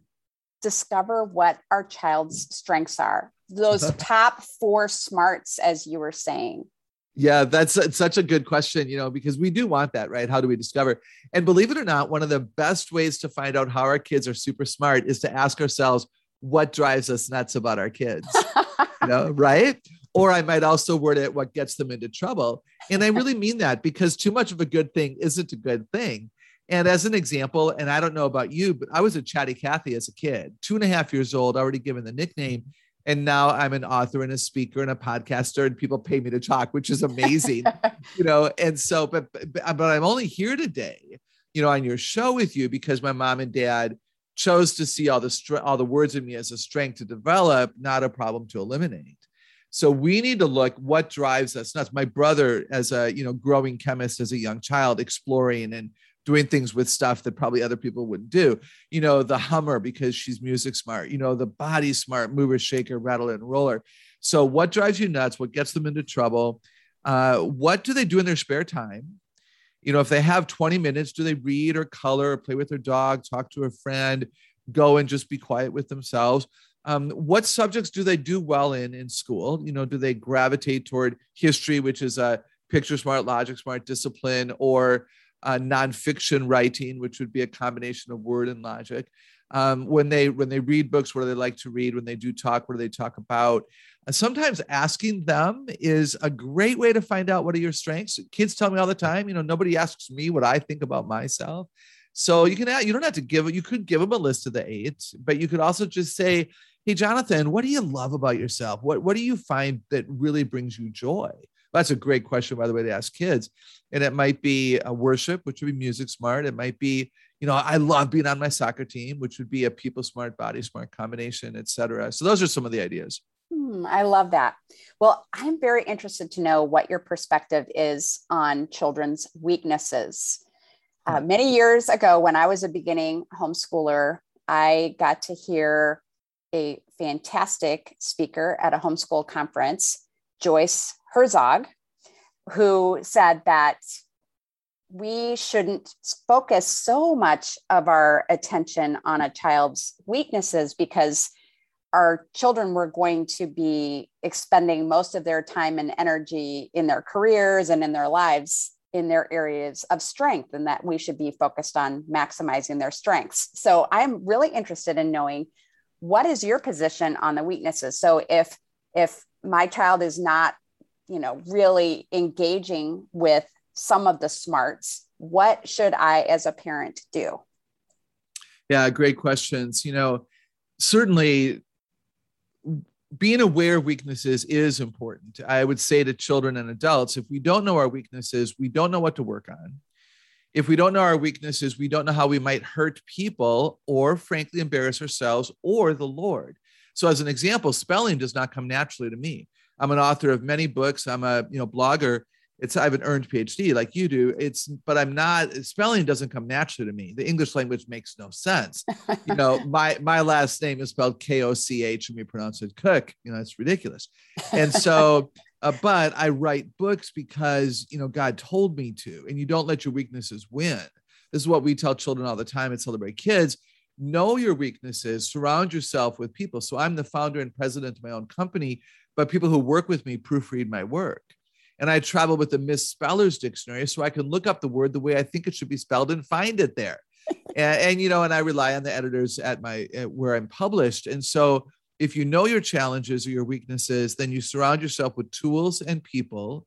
discover 0.61 1.23
what 1.23 1.59
our 1.71 1.83
child's 1.83 2.53
strengths 2.55 2.99
are? 2.99 3.31
Those 3.49 3.91
top 3.95 4.43
four 4.59 4.87
smarts, 4.87 5.59
as 5.59 5.87
you 5.87 5.99
were 5.99 6.11
saying. 6.11 6.65
Yeah, 7.19 7.45
that's 7.45 7.97
such 7.97 8.17
a 8.19 8.23
good 8.23 8.45
question, 8.45 8.87
you 8.87 8.95
know, 8.95 9.09
because 9.09 9.39
we 9.39 9.49
do 9.49 9.65
want 9.65 9.93
that, 9.93 10.11
right? 10.11 10.29
How 10.29 10.39
do 10.39 10.47
we 10.47 10.55
discover? 10.55 11.01
And 11.33 11.45
believe 11.45 11.71
it 11.71 11.77
or 11.77 11.83
not, 11.83 12.11
one 12.11 12.21
of 12.21 12.29
the 12.29 12.41
best 12.41 12.91
ways 12.91 13.17
to 13.19 13.29
find 13.29 13.55
out 13.55 13.71
how 13.71 13.81
our 13.81 13.97
kids 13.97 14.27
are 14.27 14.35
super 14.35 14.65
smart 14.65 15.07
is 15.07 15.19
to 15.21 15.33
ask 15.33 15.59
ourselves 15.59 16.05
what 16.41 16.71
drives 16.71 17.09
us 17.09 17.27
nuts 17.27 17.55
about 17.55 17.79
our 17.79 17.89
kids, 17.89 18.27
you 19.01 19.07
know, 19.07 19.29
right? 19.31 19.81
Or 20.13 20.31
I 20.31 20.43
might 20.43 20.61
also 20.61 20.95
word 20.95 21.17
it 21.17 21.33
what 21.33 21.55
gets 21.55 21.75
them 21.75 21.89
into 21.89 22.07
trouble. 22.07 22.63
And 22.91 23.03
I 23.03 23.07
really 23.07 23.33
mean 23.33 23.57
that 23.59 23.81
because 23.81 24.15
too 24.15 24.31
much 24.31 24.51
of 24.51 24.61
a 24.61 24.65
good 24.65 24.93
thing 24.93 25.17
isn't 25.19 25.51
a 25.51 25.57
good 25.57 25.91
thing. 25.91 26.29
And 26.69 26.87
as 26.87 27.05
an 27.05 27.15
example, 27.15 27.71
and 27.71 27.89
I 27.89 27.99
don't 27.99 28.13
know 28.13 28.25
about 28.25 28.51
you, 28.51 28.75
but 28.75 28.89
I 28.91 29.01
was 29.01 29.15
a 29.15 29.23
chatty 29.23 29.55
Cathy 29.55 29.95
as 29.95 30.07
a 30.07 30.13
kid, 30.13 30.53
two 30.61 30.75
and 30.75 30.83
a 30.83 30.87
half 30.87 31.13
years 31.13 31.33
old, 31.33 31.57
already 31.57 31.79
given 31.79 32.03
the 32.03 32.11
nickname 32.11 32.65
and 33.07 33.25
now 33.25 33.49
i'm 33.49 33.73
an 33.73 33.83
author 33.83 34.21
and 34.21 34.31
a 34.31 34.37
speaker 34.37 34.81
and 34.83 34.91
a 34.91 34.95
podcaster 34.95 35.65
and 35.65 35.75
people 35.75 35.97
pay 35.97 36.19
me 36.19 36.29
to 36.29 36.39
talk 36.39 36.73
which 36.73 36.91
is 36.91 37.01
amazing 37.01 37.63
you 38.17 38.23
know? 38.23 38.51
And 38.59 38.79
so 38.79 39.07
but, 39.07 39.31
but 39.33 39.47
uh, 39.65 39.73
but 39.73 39.89
i'm 39.89 40.03
only 40.03 40.27
here 40.27 40.55
today 40.55 41.19
you 41.55 41.63
know 41.63 41.69
on 41.69 41.83
your 41.83 41.97
show 41.97 42.33
with 42.33 42.55
you 42.55 42.69
because 42.69 43.01
my 43.01 43.11
mom 43.11 43.39
and 43.39 43.51
dad 43.51 43.97
chose 44.37 44.75
to 44.75 44.85
see 44.85 45.09
all 45.09 45.19
the 45.19 45.61
all 45.63 45.75
the 45.75 45.83
words 45.83 46.15
in 46.15 46.23
me 46.23 46.35
as 46.35 46.51
a 46.51 46.57
strength 46.57 46.99
to 46.99 47.05
develop 47.05 47.73
not 47.77 48.03
a 48.03 48.09
problem 48.09 48.47
to 48.47 48.59
eliminate. 48.59 49.17
So 49.69 49.91
we 49.91 50.21
need 50.21 50.39
to 50.39 50.45
look 50.45 50.77
what 50.77 51.09
drives 51.09 51.55
us 51.57 51.75
nuts. 51.75 51.91
My 51.91 52.05
brother 52.05 52.65
as 52.71 52.91
a 52.91 53.13
you 53.13 53.25
know 53.25 53.33
growing 53.33 53.77
chemist 53.77 54.21
as 54.21 54.31
a 54.31 54.37
young 54.37 54.61
child 54.61 54.99
exploring 54.99 55.73
and 55.73 55.89
doing 56.27 56.45
things 56.45 56.75
with 56.75 56.89
stuff 56.89 57.23
that 57.23 57.37
probably 57.37 57.63
other 57.63 57.77
people 57.77 58.05
wouldn't 58.05 58.29
do. 58.29 58.59
You 58.91 58.99
know, 58.99 59.23
the 59.23 59.37
Hummer 59.37 59.79
because 59.79 60.13
she's 60.13 60.41
music 60.41 60.75
smart, 60.75 61.09
you 61.09 61.17
know, 61.17 61.35
the 61.35 61.47
body 61.47 61.93
smart, 61.93 62.33
mover, 62.33 62.59
shaker, 62.59 62.99
rattler, 62.99 63.33
and 63.33 63.49
roller. 63.49 63.81
So, 64.19 64.43
what 64.43 64.73
drives 64.73 64.99
you 64.99 65.07
nuts? 65.07 65.39
What 65.39 65.53
gets 65.53 65.71
them 65.71 65.87
into 65.87 66.03
trouble? 66.03 66.61
Uh, 67.05 67.37
what 67.37 67.85
do 67.85 67.93
they 67.93 68.03
do 68.03 68.19
in 68.19 68.25
their 68.25 68.35
spare 68.35 68.65
time? 68.65 69.21
You 69.81 69.93
know, 69.93 70.01
if 70.01 70.09
they 70.09 70.21
have 70.21 70.47
20 70.47 70.77
minutes, 70.77 71.13
do 71.13 71.23
they 71.23 71.35
read 71.35 71.77
or 71.77 71.85
color 71.85 72.31
or 72.31 72.37
play 72.37 72.55
with 72.55 72.67
their 72.67 72.77
dog, 72.77 73.23
talk 73.23 73.49
to 73.51 73.63
a 73.63 73.71
friend, 73.71 74.27
go 74.69 74.97
and 74.97 75.07
just 75.07 75.29
be 75.29 75.37
quiet 75.37 75.71
with 75.71 75.87
themselves? 75.87 76.45
Um, 76.83 77.09
what 77.11 77.45
subjects 77.45 77.89
do 77.89 78.03
they 78.03 78.17
do 78.17 78.41
well 78.41 78.73
in 78.73 78.93
in 78.93 79.07
school? 79.07 79.61
You 79.65 79.71
know, 79.71 79.85
do 79.85 79.97
they 79.97 80.13
gravitate 80.13 80.87
toward 80.87 81.15
history, 81.35 81.79
which 81.79 82.01
is 82.01 82.17
a 82.17 82.43
picture 82.69 82.97
smart, 82.97 83.25
logic 83.25 83.57
smart 83.57 83.85
discipline, 83.85 84.51
or 84.59 85.07
uh, 85.43 85.59
nonfiction 85.59 86.45
writing, 86.47 86.99
which 86.99 87.19
would 87.19 87.31
be 87.31 87.41
a 87.41 87.47
combination 87.47 88.11
of 88.11 88.19
word 88.19 88.49
and 88.49 88.61
logic. 88.61 89.07
Um, 89.51 89.85
when 89.85 90.09
they 90.09 90.29
when 90.29 90.49
they 90.49 90.59
read 90.59 90.91
books, 90.91 91.15
what 91.15 91.21
do 91.21 91.27
they 91.27 91.33
like 91.33 91.55
to 91.57 91.69
read? 91.69 91.95
When 91.95 92.05
they 92.05 92.15
do 92.15 92.33
talk, 92.33 92.67
what 92.67 92.77
do 92.77 92.83
they 92.83 92.89
talk 92.89 93.17
about? 93.17 93.63
And 94.05 94.15
sometimes 94.15 94.61
asking 94.69 95.25
them 95.25 95.65
is 95.79 96.17
a 96.21 96.29
great 96.29 96.77
way 96.77 96.93
to 96.93 97.01
find 97.01 97.29
out 97.29 97.43
what 97.43 97.55
are 97.55 97.59
your 97.59 97.73
strengths. 97.73 98.19
Kids 98.31 98.55
tell 98.55 98.69
me 98.69 98.79
all 98.79 98.87
the 98.87 98.95
time, 98.95 99.27
you 99.27 99.33
know, 99.33 99.41
nobody 99.41 99.77
asks 99.77 100.09
me 100.09 100.29
what 100.29 100.43
I 100.43 100.59
think 100.59 100.81
about 100.81 101.07
myself. 101.07 101.67
So 102.13 102.45
you 102.45 102.55
can 102.55 102.67
you 102.85 102.93
don't 102.93 103.03
have 103.03 103.13
to 103.13 103.21
give. 103.21 103.53
You 103.53 103.61
could 103.61 103.85
give 103.85 104.01
them 104.01 104.11
a 104.11 104.17
list 104.17 104.47
of 104.47 104.53
the 104.53 104.69
eight, 104.69 105.03
but 105.19 105.39
you 105.39 105.47
could 105.47 105.59
also 105.59 105.85
just 105.85 106.15
say, 106.15 106.49
"Hey, 106.83 106.95
Jonathan, 106.95 107.51
what 107.51 107.63
do 107.63 107.69
you 107.69 107.81
love 107.81 108.13
about 108.13 108.39
yourself? 108.39 108.81
What 108.81 109.03
what 109.03 109.15
do 109.15 109.23
you 109.23 109.37
find 109.37 109.81
that 109.91 110.05
really 110.07 110.43
brings 110.43 110.79
you 110.79 110.89
joy?" 110.89 111.29
That's 111.73 111.91
a 111.91 111.95
great 111.95 112.23
question, 112.23 112.57
by 112.57 112.67
the 112.67 112.73
way, 112.73 112.83
to 112.83 112.91
ask 112.91 113.13
kids. 113.13 113.49
And 113.91 114.03
it 114.03 114.13
might 114.13 114.41
be 114.41 114.79
a 114.83 114.93
worship, 114.93 115.41
which 115.43 115.61
would 115.61 115.71
be 115.71 115.77
music 115.77 116.09
smart. 116.09 116.45
It 116.45 116.55
might 116.55 116.79
be, 116.79 117.11
you 117.39 117.47
know, 117.47 117.53
I 117.53 117.77
love 117.77 118.09
being 118.09 118.27
on 118.27 118.39
my 118.39 118.49
soccer 118.49 118.85
team, 118.85 119.19
which 119.19 119.37
would 119.37 119.49
be 119.49 119.65
a 119.65 119.71
people 119.71 120.03
smart, 120.03 120.37
body 120.37 120.61
smart 120.61 120.91
combination, 120.91 121.55
etc. 121.55 122.11
So 122.11 122.25
those 122.25 122.41
are 122.41 122.47
some 122.47 122.65
of 122.65 122.71
the 122.71 122.81
ideas. 122.81 123.21
Hmm, 123.53 123.85
I 123.85 124.03
love 124.03 124.31
that. 124.31 124.55
Well, 124.99 125.25
I'm 125.33 125.59
very 125.59 125.83
interested 125.83 126.31
to 126.31 126.41
know 126.41 126.63
what 126.63 126.89
your 126.89 126.99
perspective 126.99 127.67
is 127.73 128.25
on 128.29 128.67
children's 128.69 129.27
weaknesses. 129.39 130.39
Uh, 131.05 131.19
hmm. 131.19 131.27
many 131.27 131.53
years 131.53 131.89
ago, 131.89 132.19
when 132.19 132.35
I 132.35 132.47
was 132.47 132.63
a 132.63 132.69
beginning 132.69 133.25
homeschooler, 133.39 134.19
I 134.47 134.95
got 134.99 135.23
to 135.23 135.33
hear 135.33 136.01
a 136.53 136.81
fantastic 136.97 137.95
speaker 137.99 138.57
at 138.61 138.73
a 138.73 138.77
homeschool 138.77 139.27
conference, 139.27 140.05
Joyce 140.41 140.93
Herzog, 141.17 141.65
who 142.51 142.99
said 143.01 143.41
that 143.47 143.79
we 144.91 145.35
shouldn't 145.35 145.89
focus 146.27 146.67
so 146.67 147.15
much 147.15 147.57
of 147.71 147.87
our 147.87 148.23
attention 148.29 148.99
on 149.03 149.21
a 149.21 149.31
child's 149.31 149.95
weaknesses 150.05 150.75
because 150.75 151.31
our 151.91 152.27
children 152.35 152.75
were 152.75 152.85
going 152.85 153.25
to 153.37 153.47
be 153.47 154.11
expending 154.21 154.87
most 154.87 155.15
of 155.15 155.23
their 155.23 155.41
time 155.41 155.79
and 155.79 155.91
energy 155.97 156.69
in 156.75 156.85
their 156.85 157.01
careers 157.01 157.71
and 157.71 157.83
in 157.83 157.93
their 157.93 158.09
lives 158.09 158.73
in 158.93 159.07
their 159.07 159.27
areas 159.33 159.85
of 159.85 160.03
strength 160.03 160.53
and 160.53 160.67
that 160.67 160.85
we 160.85 160.99
should 160.99 161.17
be 161.17 161.31
focused 161.31 161.75
on 161.75 162.03
maximizing 162.03 162.77
their 162.77 162.91
strengths. 162.91 163.49
So 163.55 163.87
I'm 163.91 164.23
really 164.23 164.49
interested 164.49 164.99
in 164.99 165.09
knowing 165.09 165.47
what 165.99 166.27
is 166.27 166.43
your 166.43 166.59
position 166.59 167.17
on 167.17 167.33
the 167.33 167.43
weaknesses. 167.43 167.99
So 167.99 168.23
if 168.29 168.55
if 168.93 169.25
my 169.43 169.65
child 169.65 170.03
is 170.03 170.19
not 170.19 170.53
you 171.07 171.19
know 171.19 171.41
really 171.47 172.07
engaging 172.11 173.07
with 173.11 173.45
some 173.73 174.07
of 174.07 174.19
the 174.19 174.29
smarts 174.29 175.07
what 175.17 175.67
should 175.67 175.93
i 175.93 176.21
as 176.21 176.45
a 176.45 176.51
parent 176.51 177.01
do? 177.11 177.39
Yeah 178.69 178.89
great 178.89 179.17
questions. 179.17 179.85
You 179.85 179.93
know 179.93 180.27
certainly 180.79 181.63
being 183.17 183.39
aware 183.39 183.77
of 183.77 183.85
weaknesses 183.85 184.43
is 184.45 184.81
important. 184.81 185.39
I 185.47 185.63
would 185.63 185.79
say 185.79 186.03
to 186.03 186.13
children 186.13 186.57
and 186.57 186.69
adults 186.69 187.17
if 187.17 187.25
we 187.29 187.39
don't 187.39 187.65
know 187.65 187.77
our 187.77 187.87
weaknesses 187.87 188.55
we 188.59 188.67
don't 188.67 188.91
know 188.91 188.99
what 188.99 189.15
to 189.15 189.23
work 189.23 189.47
on. 189.49 189.75
If 190.53 190.67
we 190.67 190.75
don't 190.75 190.93
know 190.93 191.01
our 191.01 191.17
weaknesses 191.17 191.79
we 191.79 191.87
don't 191.87 192.05
know 192.05 192.13
how 192.13 192.27
we 192.27 192.39
might 192.39 192.63
hurt 192.63 193.01
people 193.05 193.79
or 193.87 194.17
frankly 194.17 194.59
embarrass 194.59 195.01
ourselves 195.01 195.51
or 195.63 195.93
the 195.93 196.07
lord. 196.07 196.57
So 196.93 197.07
as 197.07 197.21
an 197.21 197.27
example 197.27 197.73
spelling 197.73 198.17
does 198.17 198.35
not 198.35 198.53
come 198.53 198.67
naturally 198.67 199.09
to 199.09 199.17
me 199.17 199.47
I'm 199.79 199.91
an 199.91 199.99
author 199.99 200.29
of 200.29 200.43
many 200.43 200.67
books. 200.67 201.07
I'm 201.07 201.23
a 201.23 201.45
you 201.49 201.59
know 201.59 201.67
blogger. 201.67 202.21
It's 202.59 202.75
I 202.75 202.83
have 202.85 202.95
an 202.95 203.03
earned 203.03 203.29
PhD 203.29 203.73
like 203.75 203.95
you 203.95 204.07
do. 204.07 204.33
It's 204.39 204.67
but 204.67 204.97
I'm 204.97 205.13
not 205.13 205.53
spelling 205.57 206.05
doesn't 206.05 206.29
come 206.29 206.47
naturally 206.47 206.89
to 206.89 206.95
me. 206.95 207.13
The 207.15 207.27
English 207.27 207.53
language 207.53 207.85
makes 207.87 208.17
no 208.17 208.29
sense. 208.31 208.83
you 209.25 209.35
know, 209.35 209.59
my 209.65 209.97
my 210.01 210.21
last 210.21 210.61
name 210.61 210.81
is 210.81 210.89
spelled 210.89 211.19
K 211.19 211.43
O 211.43 211.53
C 211.53 211.83
H 211.83 212.09
and 212.09 212.17
we 212.17 212.23
pronounce 212.23 212.61
it 212.61 212.75
Cook. 212.75 213.13
You 213.23 213.31
know, 213.31 213.39
it's 213.39 213.59
ridiculous. 213.59 214.09
And 214.51 214.73
so, 214.73 215.31
uh, 215.61 215.73
but 215.81 216.13
I 216.17 216.29
write 216.29 216.75
books 216.77 217.11
because 217.11 217.85
you 217.91 217.99
know 217.99 218.07
God 218.07 218.37
told 218.37 218.75
me 218.75 218.91
to. 219.03 219.25
And 219.29 219.37
you 219.37 219.45
don't 219.45 219.67
let 219.67 219.85
your 219.85 219.93
weaknesses 219.93 220.47
win. 220.49 220.81
This 221.31 221.41
is 221.41 221.47
what 221.47 221.63
we 221.63 221.75
tell 221.75 221.93
children 221.93 222.27
all 222.27 222.35
the 222.35 222.45
time 222.45 222.73
at 222.73 222.81
Celebrate 222.81 223.17
Kids 223.17 223.57
know 223.99 224.37
your 224.37 224.53
weaknesses 224.53 225.27
surround 225.27 225.73
yourself 225.73 226.19
with 226.19 226.33
people 226.33 226.61
so 226.61 226.77
i'm 226.77 226.95
the 226.95 227.03
founder 227.03 227.39
and 227.39 227.55
president 227.55 227.97
of 227.97 228.03
my 228.03 228.11
own 228.11 228.27
company 228.27 228.79
but 229.17 229.29
people 229.29 229.49
who 229.49 229.57
work 229.57 229.89
with 229.89 230.05
me 230.05 230.15
proofread 230.15 230.69
my 230.69 230.83
work. 230.83 231.23
And 231.79 231.89
I 231.89 231.99
travel 231.99 232.37
with 232.37 232.51
the 232.51 232.59
misspellers 232.59 233.37
dictionary 233.39 233.87
so 233.87 234.03
I 234.03 234.09
can 234.09 234.29
look 234.29 234.47
up 234.47 234.61
the 234.61 234.67
word 234.67 234.93
the 234.93 234.99
way 234.99 235.17
I 235.17 235.23
think 235.23 235.47
it 235.47 235.55
should 235.55 235.69
be 235.69 235.77
spelled 235.77 236.11
and 236.11 236.25
find 236.25 236.59
it 236.59 236.75
there. 236.75 236.99
and, 237.55 237.81
and, 237.81 238.01
you 238.01 238.09
know, 238.09 238.23
and 238.23 238.33
I 238.33 238.39
rely 238.39 238.75
on 238.75 238.83
the 238.83 238.93
editors 238.93 239.37
at 239.37 239.61
my 239.61 239.87
at 239.93 240.09
where 240.09 240.35
I'm 240.35 240.47
published. 240.47 241.07
And 241.07 241.23
so 241.23 241.67
if 241.99 242.15
you 242.15 242.25
know 242.25 242.45
your 242.45 242.61
challenges 242.61 243.27
or 243.27 243.31
your 243.31 243.43
weaknesses, 243.43 244.15
then 244.15 244.31
you 244.31 244.39
surround 244.39 244.81
yourself 244.81 245.17
with 245.17 245.31
tools 245.31 245.81
and 245.81 246.03
people 246.03 246.65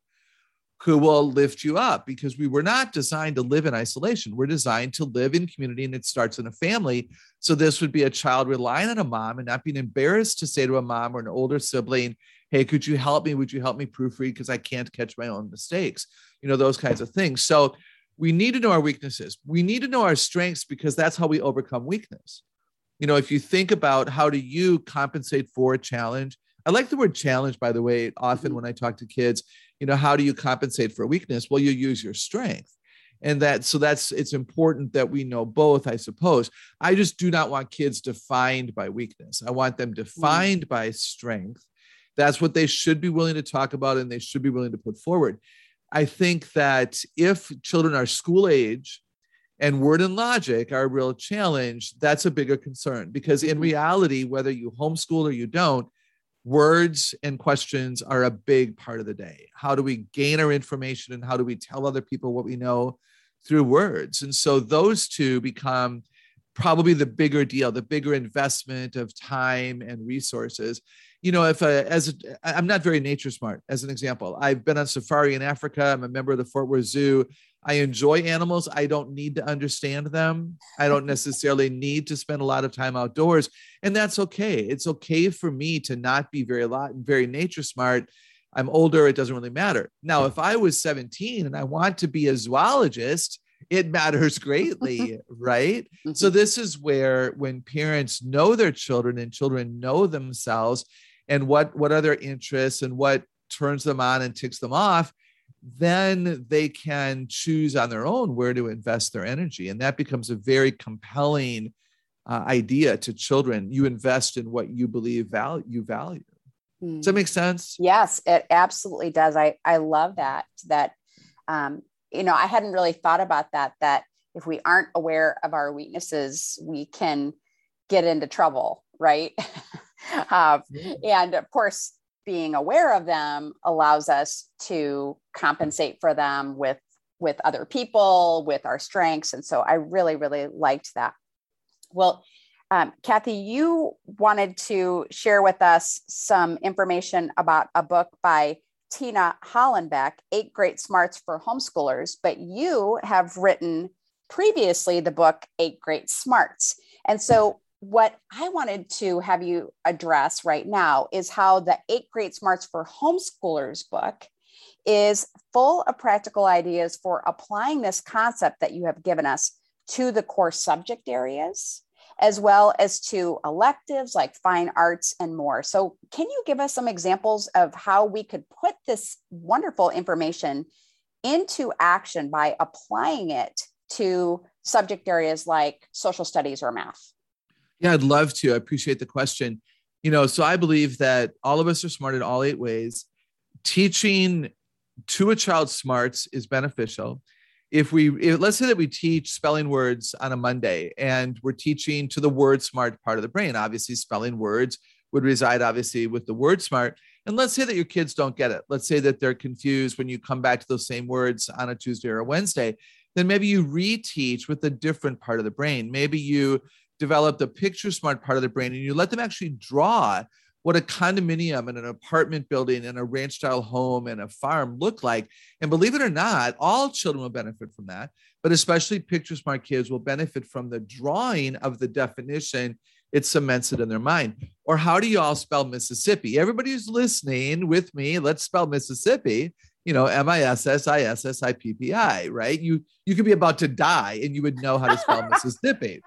who 0.83 0.97
will 0.97 1.31
lift 1.31 1.63
you 1.63 1.77
up 1.77 2.07
because 2.07 2.39
we 2.39 2.47
were 2.47 2.63
not 2.63 2.93
designed 2.93 3.37
to 3.37 3.43
live 3.43 3.67
in 3.67 3.75
isolation. 3.75 4.35
We're 4.35 4.47
designed 4.47 4.95
to 4.95 5.05
live 5.05 5.35
in 5.35 5.47
community 5.47 5.85
and 5.85 5.95
it 5.95 6.07
starts 6.07 6.39
in 6.39 6.47
a 6.47 6.53
family. 6.53 7.11
So 7.39 7.55
this 7.55 7.81
would 7.81 7.93
be 7.93 8.05
a 8.05 8.11
child 8.11 8.49
relying 8.49 8.89
on 8.89 8.99
a 8.99 9.05
mom 9.05 9.39
and 9.39 9.47
not 9.47 9.63
being 9.63 9.77
embarrassed 9.77 10.39
to 10.39 10.47
say 10.47 10.67
to 10.67 10.79
a 10.79 10.83
mom 10.83 11.15
or 11.15 11.21
an 11.21 11.29
older 11.29 11.59
sibling, 11.59 12.17
Hey, 12.51 12.65
could 12.65 12.87
you 12.87 12.97
help 12.97 13.27
me? 13.27 13.35
Would 13.35 13.53
you 13.53 13.61
help 13.61 13.77
me 13.77 13.87
proofread? 13.87 14.35
Because 14.35 14.51
I 14.51 14.57
can't 14.57 14.93
catch 14.93 15.17
my 15.17 15.29
own 15.29 15.51
mistakes, 15.51 16.07
you 16.43 16.49
know, 16.49 16.57
those 16.57 16.77
kinds 16.77 17.01
of 17.01 17.11
things. 17.11 17.43
So 17.43 17.77
we 18.17 18.33
need 18.33 18.55
to 18.55 18.61
know 18.61 18.73
our 18.73 18.81
weaknesses. 18.81 19.39
We 19.47 19.63
need 19.63 19.83
to 19.83 19.89
know 19.89 20.03
our 20.03 20.17
strengths 20.17 20.65
because 20.65 20.97
that's 20.97 21.17
how 21.17 21.27
we 21.27 21.41
overcome 21.41 21.87
weakness. 21.87 22.43
You 22.99 23.07
know, 23.07 23.17
if 23.17 23.31
you 23.31 23.39
think 23.39 23.71
about 23.71 24.09
how 24.09 24.29
do 24.29 24.39
you 24.39 24.81
compensate 24.81 25.49
for 25.49 25.75
a 25.75 25.79
challenge, 25.79 26.37
I 26.67 26.71
like 26.71 26.91
the 26.91 26.97
word 26.97 27.15
challenge, 27.15 27.59
by 27.59 27.73
the 27.73 27.83
way, 27.83 28.13
often 28.19 28.49
mm-hmm. 28.49 28.57
when 28.57 28.67
I 28.67 28.73
talk 28.73 28.99
to 28.99 29.07
kids, 29.07 29.43
you 29.79 29.87
know, 29.87 29.97
how 29.97 30.17
do 30.17 30.23
you 30.23 30.35
compensate 30.35 30.93
for 30.93 31.05
a 31.05 31.07
weakness? 31.07 31.49
Well, 31.51 31.63
you 31.63 31.71
use 31.71 32.05
your 32.05 32.15
strength. 32.15 32.77
And 33.23 33.41
that, 33.43 33.65
so 33.65 33.79
that's, 33.79 34.13
it's 34.13 34.33
important 34.33 34.93
that 34.95 35.11
we 35.11 35.25
know 35.25 35.45
both, 35.45 35.87
I 35.87 35.97
suppose. 35.97 36.51
I 36.81 36.95
just 36.95 37.19
do 37.19 37.31
not 37.31 37.51
want 37.51 37.71
kids 37.71 38.01
defined 38.01 38.75
by 38.75 38.89
weakness. 38.89 39.43
I 39.47 39.51
want 39.51 39.77
them 39.77 39.93
mm. 39.93 39.97
defined 39.97 40.63
mm-hmm. 40.63 40.75
by 40.75 40.91
strength. 40.91 41.65
That's 42.21 42.39
what 42.39 42.53
they 42.53 42.67
should 42.67 43.01
be 43.01 43.09
willing 43.09 43.37
to 43.37 43.43
talk 43.43 43.73
about 43.73 43.97
and 43.97 44.13
they 44.13 44.19
should 44.19 44.43
be 44.43 44.51
willing 44.51 44.73
to 44.73 44.79
put 44.79 44.99
forward. 44.99 45.41
I 45.91 46.05
think 46.05 46.53
that 46.53 47.01
if 47.17 47.51
children 47.63 47.95
are 47.95 48.05
school 48.05 48.47
age 48.47 49.01
and 49.59 49.81
word 49.81 50.03
and 50.03 50.17
logic 50.17 50.71
are 50.71 50.83
a 50.83 50.87
real 50.87 51.15
challenge, 51.15 51.95
that's 51.99 52.27
a 52.27 52.31
bigger 52.31 52.59
concern 52.59 53.11
because 53.11 53.43
in 53.43 53.53
mm-hmm. 53.53 53.61
reality, 53.61 54.25
whether 54.25 54.51
you 54.51 54.71
homeschool 54.79 55.25
or 55.25 55.31
you 55.31 55.47
don't, 55.47 55.89
words 56.45 57.15
and 57.23 57.39
questions 57.39 58.03
are 58.03 58.25
a 58.25 58.31
big 58.31 58.77
part 58.77 59.01
of 59.01 59.07
the 59.07 59.15
day. 59.15 59.49
How 59.55 59.75
do 59.75 59.83
we 59.83 60.05
gain 60.13 60.41
our 60.41 60.53
information 60.53 61.15
and 61.15 61.25
how 61.25 61.39
do 61.39 61.45
we 61.45 61.57
tell 61.57 61.87
other 61.87 62.03
people 62.03 62.35
what 62.35 62.45
we 62.45 62.57
know 62.57 62.99
through 63.49 63.65
words? 63.65 64.21
And 64.21 64.35
so 64.35 64.61
those 64.61 65.09
two 65.09 65.41
become 65.41 66.03
probably 66.55 66.93
the 66.93 67.07
bigger 67.07 67.47
deal, 67.47 67.73
the 67.73 67.81
bigger 67.81 68.13
investment 68.13 68.95
of 68.95 69.19
time 69.19 69.81
and 69.81 70.07
resources. 70.07 70.83
You 71.23 71.33
know, 71.33 71.45
if 71.45 71.61
a, 71.61 71.91
as 71.91 72.09
a, 72.09 72.15
I'm 72.43 72.67
not 72.67 72.83
very 72.83 72.99
nature 72.99 73.31
smart, 73.31 73.63
as 73.69 73.85
an 73.85 73.91
example, 73.91 74.39
I've 74.41 74.65
been 74.65 74.79
on 74.79 74.87
safari 74.87 75.35
in 75.35 75.43
Africa. 75.43 75.85
I'm 75.85 76.05
a 76.05 76.09
member 76.09 76.33
of 76.33 76.39
the 76.39 76.45
Fort 76.45 76.69
Worth 76.69 76.87
Zoo. 76.87 77.27
I 77.63 77.75
enjoy 77.75 78.21
animals. 78.21 78.69
I 78.73 78.87
don't 78.87 79.13
need 79.13 79.35
to 79.35 79.47
understand 79.47 80.07
them. 80.07 80.57
I 80.79 80.89
don't 80.89 81.07
necessarily 81.15 81.69
need 81.69 82.07
to 82.07 82.17
spend 82.17 82.41
a 82.41 82.47
lot 82.47 82.65
of 82.65 82.73
time 82.73 82.97
outdoors, 82.97 83.51
and 83.83 83.95
that's 83.95 84.19
okay. 84.19 84.61
It's 84.61 84.87
okay 84.87 85.31
for 85.31 85.51
me 85.51 85.81
to 85.81 85.97
not 85.97 86.31
be 86.31 86.43
very 86.43 86.65
lot 86.65 86.93
very 86.95 87.27
nature 87.27 87.63
smart. 87.63 88.09
I'm 88.55 88.69
older. 88.71 89.07
It 89.07 89.15
doesn't 89.15 89.35
really 89.35 89.51
matter. 89.51 89.91
Now, 90.03 90.25
if 90.25 90.39
I 90.39 90.57
was 90.57 90.83
17 90.83 91.47
and 91.47 91.57
I 91.57 91.65
want 91.65 91.99
to 91.99 92.09
be 92.09 92.27
a 92.27 92.37
zoologist, 92.37 93.41
it 93.69 93.91
matters 93.91 94.39
greatly, 94.41 95.21
right? 95.29 95.85
Mm-hmm. 95.85 96.15
So 96.15 96.31
this 96.31 96.59
is 96.59 96.79
where 96.79 97.33
when 97.33 97.63
parents 97.63 98.23
know 98.23 98.57
their 98.57 98.73
children 98.73 99.19
and 99.19 99.33
children 99.33 99.79
know 99.79 100.07
themselves 100.07 100.85
and 101.31 101.47
what 101.47 101.75
what 101.75 101.93
are 101.93 102.03
their 102.03 102.17
interests 102.17 102.83
and 102.83 102.99
what 102.99 103.23
turns 103.49 103.85
them 103.85 104.01
on 104.01 104.21
and 104.21 104.37
ticks 104.37 104.59
them 104.59 104.73
off, 104.73 105.13
then 105.63 106.45
they 106.49 106.69
can 106.69 107.27
choose 107.29 107.77
on 107.77 107.89
their 107.89 108.07
own 108.07 108.35
where 108.35 108.53
to 108.53 108.69
invest 108.69 109.13
their 109.13 109.25
energy. 109.25 109.69
And 109.69 109.81
that 109.81 109.97
becomes 109.97 110.31
a 110.31 110.37
very 110.37 110.73
compelling 110.73 111.73
uh, 112.27 112.45
idea 112.47 112.97
to 112.97 113.13
children. 113.13 113.73
You 113.73 113.87
invest 113.87 114.37
in 114.37 114.51
what 114.51 114.69
you 114.69 114.89
believe 114.89 115.27
value, 115.27 115.65
you 115.67 115.83
value. 115.83 116.25
Does 116.83 117.05
that 117.05 117.11
hmm. 117.13 117.17
make 117.17 117.29
sense? 117.29 117.77
Yes, 117.79 118.23
it 118.25 118.47
absolutely 118.51 119.11
does. 119.11 119.37
I, 119.37 119.57
I 119.65 119.79
love 119.79 120.17
that, 120.17 120.47
that, 120.69 120.93
um, 121.47 121.83
you 122.11 122.23
know, 122.23 122.35
I 122.35 122.47
hadn't 122.47 122.73
really 122.73 122.93
thought 122.93 123.21
about 123.21 123.53
that, 123.53 123.75
that 123.81 124.05
if 124.35 124.47
we 124.47 124.61
aren't 124.65 124.89
aware 124.95 125.37
of 125.43 125.53
our 125.53 125.73
weaknesses, 125.73 126.59
we 126.63 126.87
can 126.87 127.35
get 127.91 128.05
into 128.05 128.27
trouble, 128.27 128.83
right? 128.99 129.33
uh, 130.31 130.61
and 131.05 131.35
of 131.35 131.51
course, 131.51 131.93
being 132.27 132.55
aware 132.55 132.95
of 132.95 133.07
them 133.07 133.53
allows 133.65 134.09
us 134.09 134.49
to 134.61 135.17
compensate 135.35 135.99
for 136.01 136.15
them 136.15 136.57
with 136.57 136.79
with 137.19 137.37
other 137.45 137.67
people 137.67 138.45
with 138.47 138.65
our 138.65 138.79
strengths. 138.79 139.35
And 139.35 139.45
so 139.45 139.61
i 139.61 139.75
really 139.75 140.17
really 140.17 140.49
liked 140.53 140.95
that. 140.95 141.15
Well 141.93 142.25
um, 142.73 142.93
kathy 143.03 143.33
you 143.33 143.93
wanted 144.05 144.57
to 144.59 145.07
share 145.11 145.43
with 145.43 145.61
us 145.61 146.03
some 146.09 146.57
information 146.63 147.33
about 147.37 147.69
a 147.75 147.83
book 147.83 148.09
by 148.23 148.59
tina 148.93 149.37
hollenbeck 149.45 150.13
eight 150.33 150.53
great 150.53 150.79
smarts 150.79 151.21
for 151.25 151.41
homeschoolers 151.41 152.17
but 152.23 152.39
you 152.39 152.99
have 153.03 153.37
written 153.37 153.91
previously 154.31 155.01
the 155.01 155.11
book 155.11 155.45
eight 155.59 155.79
great 155.81 156.09
smarts. 156.09 156.81
And 157.07 157.21
so 157.21 157.60
what 157.81 158.15
I 158.31 158.51
wanted 158.51 158.91
to 158.99 159.21
have 159.21 159.43
you 159.43 159.73
address 159.85 160.45
right 160.45 160.67
now 160.67 161.09
is 161.13 161.31
how 161.31 161.61
the 161.61 161.79
Eight 161.89 162.11
Great 162.11 162.35
Smarts 162.35 162.67
for 162.67 162.85
Homeschoolers 162.85 163.89
book 163.91 164.27
is 164.87 165.27
full 165.53 165.83
of 165.83 165.99
practical 165.99 166.45
ideas 166.45 166.99
for 167.03 167.23
applying 167.27 167.81
this 167.81 168.01
concept 168.01 168.61
that 168.61 168.73
you 168.73 168.85
have 168.85 169.03
given 169.03 169.27
us 169.27 169.53
to 169.89 170.13
the 170.13 170.23
core 170.23 170.53
subject 170.53 171.09
areas, 171.09 171.83
as 172.21 172.39
well 172.39 172.75
as 172.79 173.01
to 173.01 173.39
electives 173.45 174.15
like 174.15 174.37
fine 174.37 174.71
arts 174.77 175.15
and 175.19 175.35
more. 175.35 175.63
So, 175.63 175.97
can 176.11 176.27
you 176.29 176.43
give 176.47 176.61
us 176.61 176.75
some 176.75 176.87
examples 176.87 177.49
of 177.49 177.75
how 177.75 178.05
we 178.05 178.23
could 178.23 178.45
put 178.51 178.75
this 178.87 179.17
wonderful 179.31 179.89
information 179.89 180.67
into 181.23 181.73
action 181.81 182.31
by 182.31 182.57
applying 182.61 183.31
it 183.31 183.61
to 183.91 184.43
subject 184.63 185.09
areas 185.09 185.47
like 185.47 185.89
social 185.93 186.25
studies 186.27 186.63
or 186.63 186.73
math? 186.73 187.13
Yeah, 187.81 187.95
I'd 187.95 188.03
love 188.03 188.35
to. 188.35 188.53
I 188.53 188.57
appreciate 188.57 188.99
the 188.99 189.07
question. 189.07 189.61
You 190.03 190.11
know, 190.11 190.27
so 190.27 190.45
I 190.45 190.57
believe 190.57 190.99
that 190.99 191.33
all 191.43 191.61
of 191.61 191.67
us 191.67 191.85
are 191.85 191.89
smart 191.89 192.15
in 192.15 192.23
all 192.23 192.43
eight 192.43 192.59
ways. 192.59 193.07
Teaching 193.65 194.51
to 195.09 195.31
a 195.31 195.37
child 195.37 195.71
smarts 195.71 196.29
is 196.33 196.47
beneficial. 196.47 197.23
If 197.71 197.93
we, 197.93 198.11
if, 198.21 198.41
let's 198.41 198.57
say 198.57 198.67
that 198.67 198.77
we 198.77 198.87
teach 198.87 199.31
spelling 199.31 199.69
words 199.69 200.15
on 200.21 200.33
a 200.33 200.37
Monday 200.37 200.93
and 200.99 201.39
we're 201.43 201.53
teaching 201.53 202.09
to 202.09 202.21
the 202.21 202.29
word 202.29 202.63
smart 202.63 203.01
part 203.03 203.19
of 203.19 203.23
the 203.23 203.29
brain, 203.29 203.57
obviously, 203.57 203.95
spelling 203.95 204.39
words 204.39 204.79
would 205.13 205.25
reside 205.25 205.63
obviously 205.63 206.07
with 206.07 206.27
the 206.27 206.35
word 206.35 206.63
smart. 206.63 206.99
And 207.27 207.37
let's 207.37 207.53
say 207.53 207.65
that 207.65 207.77
your 207.77 207.85
kids 207.85 208.15
don't 208.15 208.37
get 208.37 208.51
it. 208.51 208.63
Let's 208.69 208.89
say 208.89 209.01
that 209.01 209.21
they're 209.21 209.35
confused 209.35 209.99
when 209.99 210.09
you 210.09 210.19
come 210.19 210.43
back 210.43 210.61
to 210.61 210.67
those 210.69 210.87
same 210.87 211.07
words 211.07 211.49
on 211.49 211.71
a 211.71 211.75
Tuesday 211.75 212.09
or 212.09 212.19
a 212.19 212.25
Wednesday. 212.25 212.77
Then 213.15 213.27
maybe 213.27 213.47
you 213.47 213.65
reteach 213.65 214.49
with 214.49 214.65
a 214.65 214.71
different 214.71 215.21
part 215.21 215.39
of 215.39 215.45
the 215.45 215.51
brain. 215.51 215.91
Maybe 215.91 216.19
you 216.19 216.63
develop 217.01 217.39
the 217.39 217.49
picture 217.49 217.91
smart 217.91 218.23
part 218.23 218.37
of 218.37 218.43
the 218.43 218.49
brain 218.49 218.73
and 218.73 218.83
you 218.83 218.95
let 218.95 219.11
them 219.11 219.19
actually 219.19 219.49
draw 219.49 220.23
what 220.63 220.77
a 220.77 220.81
condominium 220.81 221.69
and 221.69 221.79
an 221.79 221.87
apartment 221.87 222.49
building 222.49 222.85
and 222.85 222.99
a 222.99 223.05
ranch 223.05 223.37
style 223.37 223.63
home 223.63 224.07
and 224.07 224.21
a 224.21 224.29
farm 224.29 224.77
look 224.79 225.03
like. 225.03 225.27
And 225.61 225.71
believe 225.71 225.95
it 225.95 226.03
or 226.03 226.11
not, 226.11 226.55
all 226.61 226.91
children 226.91 227.23
will 227.23 227.31
benefit 227.31 227.73
from 227.75 227.87
that, 227.87 228.11
but 228.43 228.53
especially 228.53 228.99
picture 228.99 229.37
smart 229.37 229.65
kids 229.65 229.91
will 229.91 229.99
benefit 229.99 230.45
from 230.45 230.69
the 230.69 230.81
drawing 230.81 231.57
of 231.57 231.79
the 231.79 231.89
definition. 231.89 232.79
It 233.11 233.25
cements 233.25 233.73
it 233.73 233.81
in 233.81 233.89
their 233.89 233.99
mind. 233.99 234.37
Or 234.65 234.77
how 234.77 235.01
do 235.01 235.09
you 235.09 235.19
all 235.19 235.35
spell 235.35 235.65
Mississippi? 235.65 236.39
Everybody 236.39 236.73
who's 236.73 236.89
listening 236.89 237.67
with 237.67 237.93
me, 237.95 238.19
let's 238.19 238.43
spell 238.43 238.67
Mississippi. 238.67 239.55
You 239.85 239.95
know, 239.95 240.07
M 240.07 240.29
I 240.29 240.43
S 240.43 240.67
S 240.67 240.87
I 240.87 241.01
S 241.03 241.25
S 241.25 241.43
I 241.43 241.53
P 241.53 241.75
P 241.75 241.93
I, 241.93 242.29
right? 242.29 242.61
You 242.61 242.85
you 243.07 243.15
could 243.15 243.25
be 243.25 243.33
about 243.33 243.59
to 243.59 243.69
die 243.69 244.21
and 244.23 244.35
you 244.35 244.43
would 244.43 244.61
know 244.61 244.79
how 244.79 244.89
to 244.89 244.99
spell 244.99 245.29
Mississippi. 245.31 246.03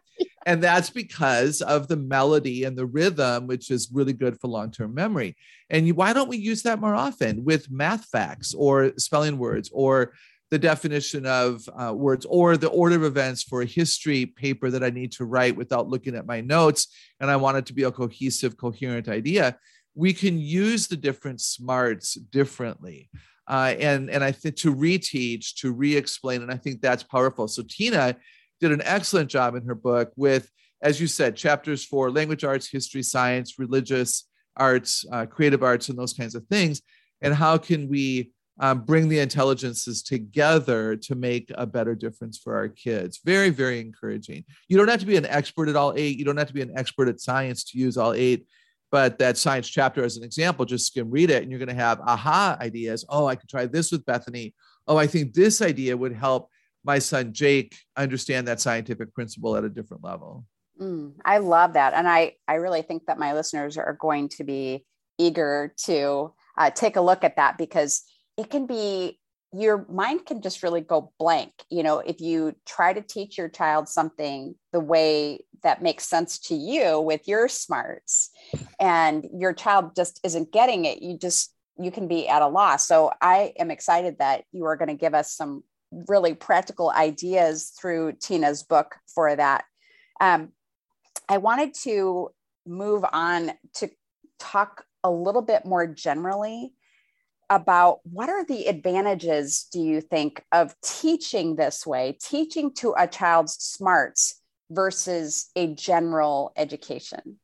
And 0.45 0.61
that's 0.61 0.89
because 0.89 1.61
of 1.61 1.87
the 1.87 1.95
melody 1.95 2.65
and 2.65 2.77
the 2.77 2.85
rhythm 2.85 3.47
which 3.47 3.71
is 3.71 3.89
really 3.91 4.13
good 4.13 4.39
for 4.39 4.49
long-term 4.49 4.93
memory. 4.93 5.35
And 5.69 5.87
you, 5.87 5.95
why 5.95 6.13
don't 6.13 6.29
we 6.29 6.37
use 6.37 6.63
that 6.63 6.81
more 6.81 6.95
often 6.95 7.43
with 7.45 7.71
math 7.71 8.05
facts 8.05 8.53
or 8.53 8.91
spelling 8.97 9.37
words 9.37 9.69
or 9.73 10.13
the 10.51 10.59
definition 10.59 11.25
of 11.25 11.67
uh, 11.75 11.93
words 11.95 12.27
or 12.29 12.57
the 12.57 12.67
order 12.67 12.95
of 12.97 13.03
events 13.03 13.41
for 13.41 13.63
a 13.63 13.65
history 13.65 14.27
paper 14.27 14.69
that 14.69 14.83
i 14.83 14.91
need 14.91 15.11
to 15.11 15.25
write 15.25 15.55
without 15.55 15.87
looking 15.87 16.15
at 16.15 16.27
my 16.27 16.41
notes 16.41 16.89
and 17.19 17.31
i 17.31 17.35
want 17.35 17.57
it 17.57 17.65
to 17.65 17.73
be 17.73 17.83
a 17.83 17.91
cohesive 17.91 18.55
coherent 18.55 19.07
idea? 19.07 19.57
We 19.95 20.13
can 20.13 20.39
use 20.39 20.87
the 20.87 20.97
different 20.97 21.41
smarts 21.41 22.13
differently 22.13 23.09
uh, 23.47 23.73
and 23.79 24.09
and 24.09 24.23
i 24.23 24.31
think 24.31 24.55
to 24.55 24.73
reteach 24.73 25.55
to 25.55 25.71
re-explain 25.71 26.41
and 26.41 26.51
i 26.51 26.57
think 26.57 26.81
that's 26.81 27.03
powerful 27.03 27.47
so 27.47 27.63
tina 27.67 28.15
did 28.63 28.71
an 28.71 28.81
excellent 28.85 29.29
job 29.29 29.55
in 29.55 29.65
her 29.65 29.75
book 29.75 30.13
with, 30.15 30.49
as 30.81 30.99
you 31.01 31.05
said, 31.05 31.35
chapters 31.35 31.83
for 31.83 32.09
language 32.09 32.45
arts, 32.45 32.69
history, 32.69 33.03
science, 33.03 33.59
religious 33.59 34.29
arts, 34.55 35.05
uh, 35.11 35.25
creative 35.25 35.63
arts, 35.63 35.89
and 35.89 35.99
those 35.99 36.13
kinds 36.13 36.33
of 36.33 36.45
things. 36.47 36.81
And 37.21 37.33
how 37.33 37.57
can 37.57 37.89
we 37.89 38.31
um, 38.61 38.81
bring 38.81 39.09
the 39.09 39.19
intelligences 39.19 40.01
together 40.01 40.95
to 40.95 41.15
make 41.15 41.51
a 41.55 41.65
better 41.65 41.93
difference 41.93 42.37
for 42.37 42.55
our 42.55 42.69
kids? 42.69 43.19
Very, 43.25 43.49
very 43.49 43.81
encouraging. 43.81 44.45
You 44.69 44.77
don't 44.77 44.89
have 44.89 45.01
to 45.01 45.05
be 45.05 45.17
an 45.17 45.25
expert 45.25 45.67
at 45.67 45.75
all 45.75 45.93
eight. 45.97 46.17
You 46.17 46.23
don't 46.23 46.37
have 46.37 46.47
to 46.47 46.53
be 46.53 46.61
an 46.61 46.77
expert 46.77 47.09
at 47.09 47.19
science 47.19 47.65
to 47.65 47.77
use 47.77 47.97
all 47.97 48.13
eight. 48.13 48.47
But 48.93 49.17
that 49.17 49.39
science 49.39 49.67
chapter 49.67 50.03
as 50.03 50.17
an 50.17 50.23
example 50.23 50.65
just 50.65 50.85
skim 50.85 51.09
read 51.09 51.31
it 51.31 51.41
and 51.41 51.49
you're 51.49 51.57
going 51.57 51.67
to 51.67 51.73
have 51.73 51.99
aha 52.01 52.55
ideas. 52.61 53.03
Oh 53.09 53.25
i 53.25 53.35
could 53.35 53.49
try 53.49 53.65
this 53.65 53.91
with 53.91 54.05
bethany. 54.05 54.53
Oh 54.87 54.97
i 54.97 55.07
think 55.07 55.33
this 55.33 55.63
idea 55.63 55.97
would 55.97 56.13
help 56.13 56.47
my 56.85 56.99
son 56.99 57.33
jake 57.33 57.75
understand 57.97 58.47
that 58.47 58.61
scientific 58.61 59.11
principle 59.11 59.57
at 59.57 59.63
a 59.63 59.69
different 59.69 60.03
level. 60.03 60.45
Mm, 60.79 61.13
i 61.25 61.39
love 61.39 61.73
that. 61.73 61.95
And 61.95 62.07
i 62.07 62.33
i 62.47 62.53
really 62.55 62.83
think 62.83 63.07
that 63.07 63.17
my 63.17 63.33
listeners 63.33 63.79
are 63.79 63.97
going 63.99 64.29
to 64.37 64.43
be 64.43 64.85
eager 65.17 65.73
to 65.85 66.33
uh, 66.59 66.69
take 66.69 66.95
a 66.95 67.01
look 67.01 67.23
at 67.23 67.37
that 67.37 67.57
because 67.57 68.03
it 68.37 68.51
can 68.51 68.67
be 68.67 69.19
your 69.55 69.85
mind 69.87 70.25
can 70.25 70.41
just 70.41 70.63
really 70.63 70.81
go 70.81 71.11
blank 71.19 71.51
you 71.69 71.83
know 71.83 71.99
if 71.99 72.19
you 72.19 72.55
try 72.65 72.91
to 72.91 73.01
teach 73.01 73.37
your 73.37 73.49
child 73.49 73.87
something 73.87 74.55
the 74.71 74.79
way 74.79 75.39
that 75.61 75.81
makes 75.81 76.05
sense 76.05 76.39
to 76.39 76.55
you 76.55 76.99
with 76.99 77.27
your 77.27 77.47
smarts 77.47 78.31
and 78.79 79.27
your 79.33 79.53
child 79.53 79.95
just 79.95 80.19
isn't 80.23 80.51
getting 80.51 80.85
it 80.85 81.01
you 81.01 81.17
just 81.17 81.53
you 81.79 81.91
can 81.91 82.07
be 82.07 82.27
at 82.27 82.41
a 82.41 82.47
loss. 82.47 82.87
So 82.87 83.11
i 83.21 83.53
am 83.57 83.71
excited 83.71 84.17
that 84.19 84.43
you 84.51 84.65
are 84.65 84.75
going 84.75 84.89
to 84.89 84.95
give 84.95 85.13
us 85.13 85.35
some 85.35 85.63
really 86.07 86.33
practical 86.33 86.89
ideas 86.89 87.71
through 87.79 88.13
tina's 88.13 88.63
book 88.63 88.95
for 89.13 89.35
that. 89.35 89.65
Um, 90.19 90.49
i 91.29 91.37
wanted 91.37 91.73
to 91.83 92.29
move 92.65 93.03
on 93.11 93.51
to 93.75 93.89
talk 94.39 94.85
a 95.03 95.11
little 95.11 95.41
bit 95.41 95.65
more 95.65 95.85
generally 95.85 96.73
about 97.49 97.99
what 98.03 98.29
are 98.29 98.45
the 98.45 98.67
advantages 98.67 99.67
do 99.71 99.79
you 99.79 100.01
think 100.01 100.43
of 100.51 100.75
teaching 100.81 101.55
this 101.55 101.85
way 101.85 102.17
teaching 102.21 102.73
to 102.73 102.93
a 102.97 103.07
child's 103.07 103.53
smarts 103.53 104.41
versus 104.69 105.49
a 105.55 105.73
general 105.73 106.51
education? 106.55 107.39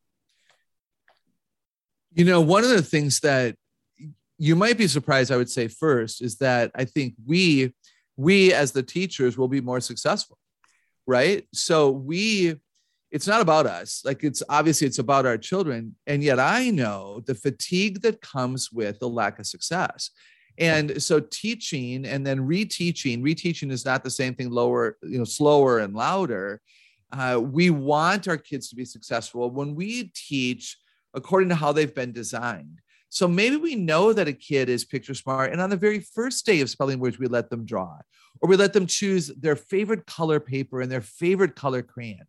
You 2.12 2.24
know 2.24 2.40
one 2.40 2.64
of 2.64 2.70
the 2.70 2.82
things 2.82 3.20
that 3.20 3.56
you 4.38 4.56
might 4.56 4.78
be 4.78 4.88
surprised 4.88 5.30
i 5.30 5.36
would 5.36 5.50
say 5.50 5.68
first 5.68 6.22
is 6.22 6.38
that 6.38 6.70
i 6.74 6.84
think 6.84 7.14
we 7.26 7.74
we 8.16 8.52
as 8.52 8.72
the 8.72 8.82
teachers 8.82 9.36
will 9.36 9.48
be 9.48 9.60
more 9.60 9.80
successful 9.80 10.38
right? 11.10 11.44
So 11.52 11.90
we 11.90 12.54
it's 13.10 13.26
not 13.26 13.40
about 13.40 13.66
us. 13.66 14.02
Like 14.04 14.22
it's 14.22 14.42
obviously 14.48 14.86
it's 14.86 14.98
about 14.98 15.26
our 15.26 15.38
children. 15.38 15.96
And 16.06 16.22
yet 16.22 16.38
i 16.38 16.70
know 16.70 17.22
the 17.26 17.34
fatigue 17.34 18.02
that 18.02 18.20
comes 18.20 18.70
with 18.70 18.98
the 18.98 19.08
lack 19.08 19.38
of 19.38 19.46
success. 19.46 20.10
And 20.58 21.02
so 21.02 21.20
teaching 21.20 22.04
and 22.04 22.26
then 22.26 22.40
reteaching 22.40 23.22
reteaching 23.22 23.70
is 23.70 23.84
not 23.84 24.04
the 24.04 24.10
same 24.10 24.34
thing 24.34 24.50
lower 24.50 24.96
you 25.02 25.18
know 25.18 25.24
slower 25.24 25.78
and 25.78 25.94
louder. 25.94 26.60
Uh, 27.12 27.40
we 27.42 27.70
want 27.70 28.28
our 28.28 28.36
kids 28.36 28.68
to 28.68 28.76
be 28.76 28.84
successful 28.84 29.50
when 29.50 29.74
we 29.74 30.12
teach 30.14 30.78
according 31.12 31.48
to 31.48 31.56
how 31.56 31.72
they've 31.72 31.94
been 31.94 32.12
designed. 32.12 32.78
So 33.08 33.26
maybe 33.26 33.56
we 33.56 33.74
know 33.74 34.12
that 34.12 34.28
a 34.28 34.32
kid 34.32 34.68
is 34.68 34.84
picture 34.84 35.14
smart 35.14 35.50
and 35.50 35.60
on 35.60 35.70
the 35.70 35.76
very 35.76 35.98
first 35.98 36.46
day 36.46 36.60
of 36.60 36.70
spelling 36.70 37.00
words 37.00 37.18
we 37.18 37.26
let 37.26 37.50
them 37.50 37.66
draw 37.66 37.98
or 38.40 38.48
we 38.48 38.56
let 38.56 38.72
them 38.72 38.86
choose 38.86 39.26
their 39.28 39.56
favorite 39.56 40.06
color 40.06 40.38
paper 40.38 40.80
and 40.80 40.92
their 40.92 41.00
favorite 41.00 41.56
color 41.56 41.82
crayon 41.82 42.26